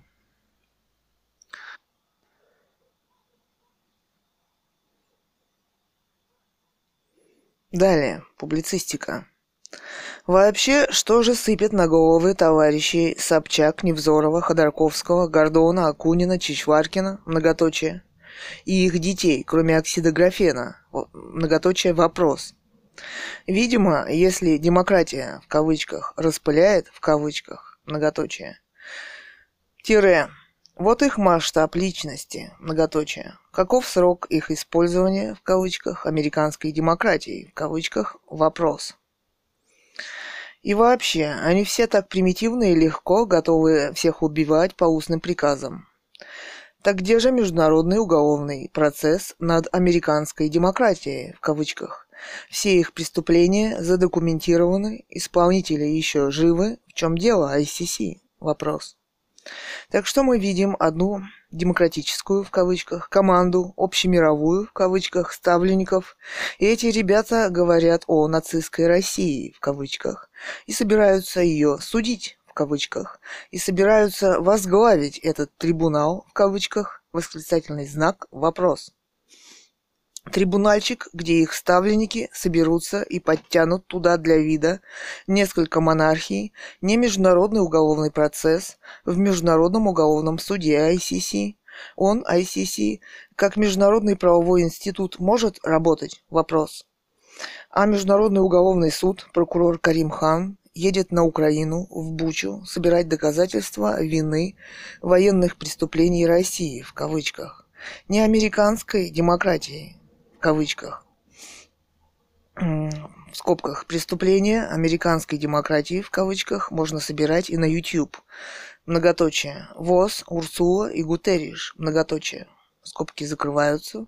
Далее, 7.73 8.25
публицистика. 8.39 9.27
Вообще, 10.27 10.87
что 10.91 11.23
же 11.23 11.35
сыпет 11.35 11.73
на 11.73 11.87
головы 11.87 12.35
товарищей 12.35 13.17
Собчак, 13.19 13.85
Невзорова, 13.85 14.41
Ходорковского, 14.41 15.29
Гордона, 15.29 15.89
Акунина, 15.89 16.39
Чичваркина, 16.39 17.21
многоточие, 17.27 18.03
и 18.65 18.87
их 18.87 18.99
детей, 18.99 19.45
кроме 19.45 19.79
оксидографена, 19.79 20.85
многоточие 21.13 21.95
вопрос. 21.95 22.56
Видимо, 23.47 24.07
если 24.09 24.57
демократия, 24.57 25.41
в 25.45 25.49
кавычках, 25.49 26.13
распыляет, 26.17 26.89
в 26.93 27.01
кавычках, 27.01 27.79
многоточие, 27.85 28.61
тире, 29.83 30.29
вот 30.77 31.03
их 31.03 31.17
масштаб 31.17 31.75
личности, 31.75 32.53
многоточие. 32.59 33.39
Каков 33.51 33.87
срок 33.87 34.27
их 34.27 34.51
использования, 34.51 35.35
в 35.35 35.41
кавычках, 35.41 36.05
американской 36.05 36.71
демократии, 36.71 37.49
в 37.51 37.55
кавычках, 37.55 38.17
вопрос. 38.29 38.95
И 40.63 40.75
вообще, 40.75 41.29
они 41.29 41.65
все 41.65 41.87
так 41.87 42.09
примитивно 42.09 42.73
и 42.73 42.75
легко 42.75 43.25
готовы 43.25 43.93
всех 43.95 44.23
убивать 44.23 44.75
по 44.75 44.85
устным 44.85 45.21
приказам. 45.21 45.87
Так 46.83 46.97
где 46.97 47.21
же 47.21 47.33
международный 47.33 47.99
уголовный 47.99 48.71
процесс 48.73 49.35
над 49.39 49.73
американской 49.73 50.49
демократией, 50.49 51.33
в 51.33 51.41
кавычках? 51.41 52.06
Все 52.51 52.79
их 52.79 52.93
преступления 52.93 53.83
задокументированы, 53.83 55.05
исполнители 55.09 55.85
еще 55.85 56.31
живы. 56.31 56.79
В 56.87 56.93
чем 56.93 57.17
дело, 57.17 57.59
ICC? 57.59 58.21
Вопрос. 58.41 58.97
Так 59.91 60.07
что 60.07 60.23
мы 60.23 60.39
видим 60.39 60.77
одну 60.79 61.23
демократическую, 61.51 62.43
в 62.43 62.51
кавычках, 62.51 63.09
команду, 63.09 63.73
общемировую, 63.77 64.67
в 64.67 64.73
кавычках, 64.73 65.33
ставленников. 65.33 66.17
И 66.59 66.67
эти 66.67 66.87
ребята 66.87 67.49
говорят 67.51 68.05
о 68.07 68.27
нацистской 68.29 68.87
России, 68.87 69.53
в 69.53 69.61
кавычках, 69.61 70.29
и 70.67 70.73
собираются 70.73 71.41
ее 71.41 71.79
судить, 71.81 72.39
в 72.47 72.53
кавычках, 72.53 73.21
и 73.51 73.59
собираются 73.59 74.41
возглавить 74.41 75.19
этот 75.19 75.57
трибунал, 75.57 76.27
в 76.29 76.33
кавычках, 76.33 77.03
восклицательный 77.13 77.87
знак, 77.87 78.27
вопрос 78.31 78.93
трибунальчик, 80.31 81.09
где 81.13 81.35
их 81.35 81.53
ставленники 81.53 82.29
соберутся 82.33 83.03
и 83.03 83.21
подтянут 83.21 83.87
туда 83.87 84.17
для 84.17 84.39
вида 84.39 84.81
несколько 85.27 85.81
монархий, 85.81 86.53
не 86.81 86.97
международный 86.97 87.61
уголовный 87.61 88.11
процесс 88.11 88.79
в 89.05 89.17
Международном 89.19 89.87
уголовном 89.89 90.39
суде 90.39 90.77
ICC. 90.95 91.57
Он, 91.97 92.25
ICC, 92.25 93.01
как 93.35 93.57
международный 93.57 94.17
правовой 94.17 94.63
институт 94.63 95.19
может 95.19 95.59
работать? 95.63 96.23
Вопрос. 96.31 96.87
А 97.71 97.85
Международный 97.85 98.41
уголовный 98.41 98.91
суд, 98.91 99.29
прокурор 99.35 99.79
Карим 99.79 100.09
Хан, 100.09 100.57
едет 100.73 101.13
на 101.13 101.25
Украину, 101.25 101.87
в 101.91 102.13
Бучу, 102.13 102.63
собирать 102.67 103.09
доказательства 103.09 104.03
вины 104.03 104.57
военных 105.03 105.57
преступлений 105.57 106.27
России, 106.27 106.83
в 106.83 106.93
кавычках, 106.93 107.67
не 108.09 108.21
американской 108.21 109.11
демократии, 109.11 109.97
в 110.37 110.39
кавычках, 110.39 111.05
в 112.57 113.35
скобках, 113.35 113.87
преступления 113.87 114.67
американской 114.67 115.39
демократии, 115.39 116.03
в 116.03 116.11
кавычках, 116.11 116.71
можно 116.71 117.01
собирать 117.01 117.51
и 117.51 117.57
на 117.57 117.65
YouTube. 117.65 118.17
Многоточие. 118.87 119.69
ВОЗ, 119.75 120.25
Урсула 120.27 120.91
и 120.91 121.03
Гутерриш. 121.03 121.75
Многоточие. 121.77 122.47
Скобки 122.83 123.25
закрываются. 123.25 124.07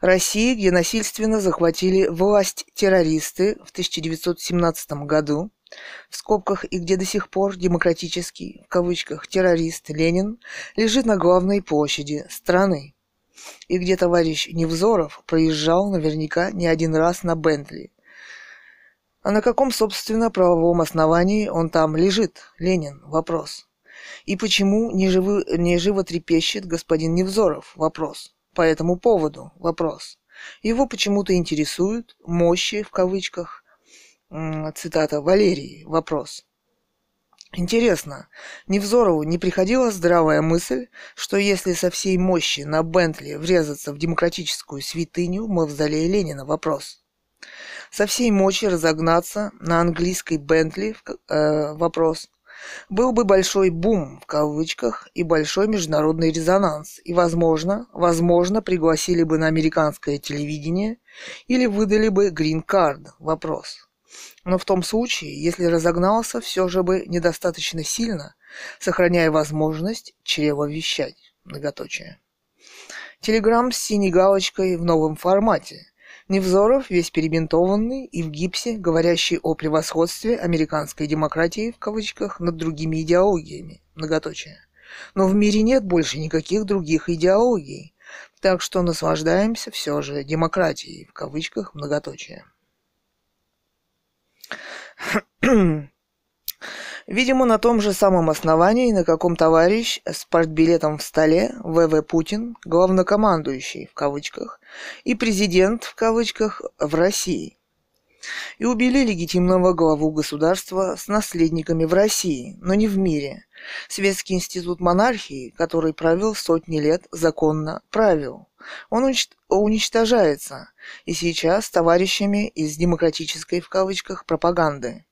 России, 0.00 0.54
где 0.54 0.70
насильственно 0.70 1.40
захватили 1.40 2.06
власть 2.06 2.66
террористы 2.74 3.56
в 3.64 3.70
1917 3.70 4.92
году, 5.04 5.50
в 6.10 6.16
скобках 6.16 6.64
и 6.64 6.78
где 6.78 6.96
до 6.96 7.04
сих 7.04 7.30
пор 7.30 7.56
демократический, 7.56 8.62
в 8.66 8.68
кавычках, 8.68 9.26
террорист 9.26 9.88
Ленин 9.88 10.38
лежит 10.76 11.06
на 11.06 11.16
главной 11.16 11.62
площади 11.62 12.26
страны 12.30 12.94
и 13.68 13.78
где 13.78 13.96
товарищ 13.96 14.48
Невзоров 14.48 15.22
проезжал 15.26 15.90
наверняка 15.90 16.50
не 16.50 16.66
один 16.66 16.94
раз 16.94 17.22
на 17.22 17.36
Бентли. 17.36 17.92
А 19.22 19.30
на 19.30 19.42
каком, 19.42 19.70
собственно, 19.70 20.30
правовом 20.30 20.80
основании 20.80 21.48
он 21.48 21.70
там 21.70 21.96
лежит, 21.96 22.40
Ленин? 22.58 23.02
Вопрос. 23.04 23.68
И 24.24 24.36
почему 24.36 24.90
не, 24.90 25.08
живы, 25.08 25.44
не 25.56 25.78
живо 25.78 26.04
трепещет 26.04 26.64
господин 26.66 27.14
Невзоров? 27.14 27.72
Вопрос. 27.76 28.34
По 28.54 28.62
этому 28.62 28.96
поводу? 28.96 29.52
Вопрос. 29.56 30.18
Его 30.62 30.86
почему-то 30.86 31.34
интересуют 31.34 32.16
мощи, 32.24 32.82
в 32.82 32.90
кавычках, 32.90 33.64
цитата 34.74 35.20
Валерии, 35.20 35.84
вопрос. 35.84 36.44
Интересно, 37.54 38.28
Невзорову 38.66 39.22
не 39.22 39.38
приходила 39.38 39.90
здравая 39.90 40.42
мысль, 40.42 40.88
что 41.14 41.38
если 41.38 41.72
со 41.72 41.90
всей 41.90 42.18
мощи 42.18 42.60
на 42.60 42.82
Бентли 42.82 43.34
врезаться 43.34 43.92
в 43.92 43.98
демократическую 43.98 44.82
святыню 44.82 45.46
мавзолея 45.46 46.08
Ленина? 46.08 46.44
Вопрос. 46.44 47.02
Со 47.90 48.06
всей 48.06 48.30
мощи 48.30 48.66
разогнаться 48.66 49.50
на 49.60 49.80
английской 49.80 50.36
Бентли? 50.36 50.94
Э, 51.28 51.72
вопрос. 51.72 52.28
Был 52.90 53.12
бы 53.12 53.24
большой 53.24 53.70
бум, 53.70 54.20
в 54.20 54.26
кавычках, 54.26 55.08
и 55.14 55.22
большой 55.22 55.68
международный 55.68 56.30
резонанс, 56.30 57.00
и, 57.02 57.14
возможно, 57.14 57.86
возможно, 57.92 58.60
пригласили 58.60 59.22
бы 59.22 59.38
на 59.38 59.46
американское 59.46 60.18
телевидение 60.18 60.98
или 61.46 61.64
выдали 61.64 62.08
бы 62.08 62.28
грин-кард. 62.28 63.14
Вопрос. 63.18 63.87
Но 64.44 64.58
в 64.58 64.64
том 64.64 64.82
случае, 64.82 65.42
если 65.42 65.64
разогнался, 65.64 66.40
все 66.40 66.68
же 66.68 66.82
бы 66.82 67.04
недостаточно 67.06 67.84
сильно, 67.84 68.34
сохраняя 68.78 69.30
возможность 69.30 70.14
чревовещать. 70.22 71.16
Многоточие. 71.44 72.20
Телеграмм 73.20 73.72
с 73.72 73.78
синей 73.78 74.10
галочкой 74.10 74.76
в 74.76 74.84
новом 74.84 75.16
формате. 75.16 75.86
Невзоров, 76.28 76.90
весь 76.90 77.10
перебинтованный 77.10 78.04
и 78.04 78.22
в 78.22 78.30
гипсе, 78.30 78.76
говорящий 78.76 79.38
о 79.38 79.54
превосходстве 79.54 80.38
американской 80.38 81.06
демократии 81.06 81.70
в 81.70 81.78
кавычках 81.78 82.38
над 82.38 82.56
другими 82.56 83.00
идеологиями. 83.02 83.82
Многоточие. 83.94 84.58
Но 85.14 85.26
в 85.26 85.34
мире 85.34 85.62
нет 85.62 85.84
больше 85.84 86.18
никаких 86.18 86.64
других 86.64 87.08
идеологий. 87.08 87.94
Так 88.40 88.62
что 88.62 88.82
наслаждаемся 88.82 89.70
все 89.70 90.00
же 90.02 90.22
демократией 90.22 91.06
в 91.06 91.12
кавычках 91.12 91.74
многоточие. 91.74 92.44
Видимо, 97.06 97.46
на 97.46 97.58
том 97.58 97.80
же 97.80 97.92
самом 97.92 98.28
основании, 98.28 98.92
на 98.92 99.04
каком 99.04 99.36
товарищ 99.36 100.02
с 100.04 100.24
партбилетом 100.26 100.98
в 100.98 101.02
столе 101.02 101.54
ВВ 101.64 102.02
Путин, 102.02 102.56
главнокомандующий 102.64 103.86
в 103.86 103.94
кавычках, 103.94 104.60
и 105.04 105.14
президент 105.14 105.84
в 105.84 105.94
кавычках 105.94 106.60
в 106.78 106.94
России. 106.94 107.56
И 108.58 108.64
убили 108.64 109.04
легитимного 109.04 109.72
главу 109.72 110.10
государства 110.10 110.96
с 110.98 111.08
наследниками 111.08 111.84
в 111.84 111.94
России, 111.94 112.58
но 112.60 112.74
не 112.74 112.88
в 112.88 112.98
мире. 112.98 113.46
Светский 113.88 114.34
институт 114.34 114.80
монархии, 114.80 115.54
который 115.56 115.94
правил 115.94 116.34
сотни 116.34 116.80
лет, 116.80 117.06
законно 117.10 117.80
правил. 117.90 118.47
Он 118.90 119.12
уничтожается, 119.48 120.70
и 121.04 121.14
сейчас 121.14 121.70
товарищами 121.70 122.48
из 122.48 122.76
демократической 122.76 123.60
в 123.60 123.68
кавычках 123.68 124.26
пропаганды. 124.26 125.04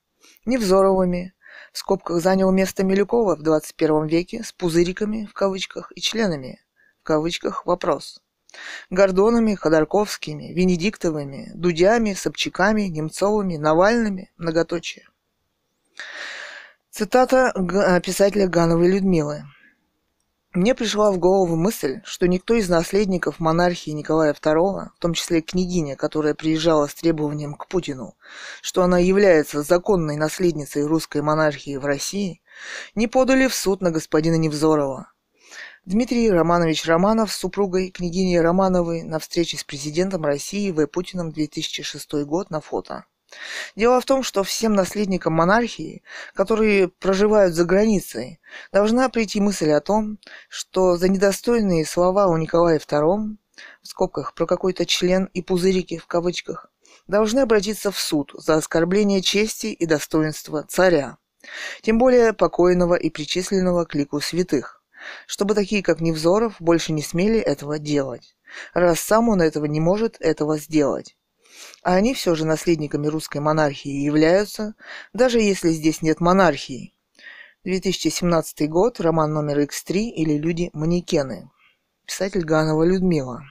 Невзоровыми, 0.45 1.33
в 1.73 1.77
скобках 1.77 2.21
занял 2.21 2.51
место 2.51 2.83
Милюкова 2.83 3.35
в 3.35 3.43
21 3.43 4.07
веке 4.07 4.43
с 4.43 4.51
пузыриками 4.51 5.25
в 5.25 5.33
кавычках 5.33 5.91
и 5.95 6.01
членами 6.01 6.61
в 7.01 7.03
кавычках 7.03 7.65
вопрос. 7.65 8.21
Гордонами, 8.89 9.55
Ходорковскими, 9.55 10.53
Венедиктовыми, 10.53 11.51
Дудями, 11.53 12.13
Собчаками, 12.13 12.83
Немцовыми, 12.83 13.57
Навальными, 13.57 14.31
многоточие. 14.37 15.07
Цитата 16.89 17.53
писателя 18.03 18.47
Гановой 18.47 18.89
Людмилы. 18.89 19.43
Мне 20.53 20.73
пришла 20.73 21.11
в 21.11 21.19
голову 21.19 21.55
мысль, 21.55 21.99
что 22.05 22.27
никто 22.27 22.53
из 22.53 22.69
наследников 22.69 23.39
монархии 23.39 23.91
Николая 23.91 24.33
II, 24.33 24.89
в 24.95 24.99
том 24.99 25.13
числе 25.13 25.41
княгиня, 25.41 25.97
которая 25.97 26.33
приезжала 26.33 26.87
с 26.87 26.95
требованием 26.95 27.53
к 27.55 27.67
Путину, 27.67 28.15
что 28.61 28.81
она 28.81 28.97
является 28.97 29.61
законной 29.61 30.15
наследницей 30.15 30.85
русской 30.85 31.21
монархии 31.21 31.75
в 31.75 31.85
России, 31.85 32.41
не 32.95 33.07
подали 33.07 33.47
в 33.47 33.53
суд 33.53 33.81
на 33.81 33.91
господина 33.91 34.35
Невзорова. 34.35 35.11
Дмитрий 35.85 36.31
Романович 36.31 36.85
Романов 36.85 37.31
с 37.31 37.37
супругой 37.37 37.91
княгиней 37.91 38.39
Романовой 38.39 39.03
на 39.03 39.19
встрече 39.19 39.57
с 39.57 39.63
президентом 39.63 40.25
России 40.25 40.71
В. 40.71 40.85
Путиным 40.87 41.31
2006 41.31 42.25
год 42.25 42.49
на 42.49 42.61
фото. 42.61 43.05
Дело 43.75 43.99
в 43.99 44.05
том, 44.05 44.23
что 44.23 44.43
всем 44.43 44.73
наследникам 44.73 45.33
монархии, 45.33 46.03
которые 46.33 46.87
проживают 46.87 47.53
за 47.53 47.65
границей, 47.65 48.39
должна 48.71 49.09
прийти 49.09 49.41
мысль 49.41 49.71
о 49.71 49.81
том, 49.81 50.17
что 50.49 50.95
за 50.97 51.09
недостойные 51.09 51.85
слова 51.85 52.27
у 52.27 52.37
Николая 52.37 52.79
II, 52.79 53.35
в 53.81 53.87
скобках 53.87 54.33
про 54.33 54.45
какой-то 54.45 54.85
член 54.85 55.25
и 55.33 55.41
пузырики 55.41 55.97
в 55.97 56.07
кавычках, 56.07 56.71
должны 57.07 57.39
обратиться 57.39 57.91
в 57.91 57.99
суд 57.99 58.31
за 58.33 58.55
оскорбление 58.55 59.21
чести 59.21 59.67
и 59.67 59.85
достоинства 59.85 60.63
царя, 60.67 61.17
тем 61.81 61.97
более 61.97 62.33
покойного 62.33 62.95
и 62.95 63.09
причисленного 63.09 63.85
к 63.85 63.95
лику 63.95 64.21
святых, 64.21 64.81
чтобы 65.25 65.53
такие, 65.53 65.83
как 65.83 66.01
Невзоров, 66.01 66.55
больше 66.59 66.93
не 66.93 67.01
смели 67.01 67.39
этого 67.39 67.79
делать, 67.79 68.35
раз 68.73 68.99
сам 68.99 69.29
он 69.29 69.41
этого 69.41 69.65
не 69.65 69.79
может 69.79 70.17
этого 70.19 70.57
сделать. 70.57 71.15
А 71.83 71.95
они 71.95 72.13
все 72.13 72.35
же 72.35 72.45
наследниками 72.45 73.07
русской 73.07 73.39
монархии 73.39 73.91
являются, 73.91 74.75
даже 75.13 75.39
если 75.39 75.71
здесь 75.71 76.01
нет 76.01 76.19
монархии. 76.19 76.93
2017 77.63 78.69
год, 78.69 78.99
роман 78.99 79.33
номер 79.33 79.59
X3 79.59 80.09
или 80.09 80.37
«Люди-манекены». 80.37 81.49
Писатель 82.05 82.45
Ганова 82.45 82.83
Людмила. 82.83 83.43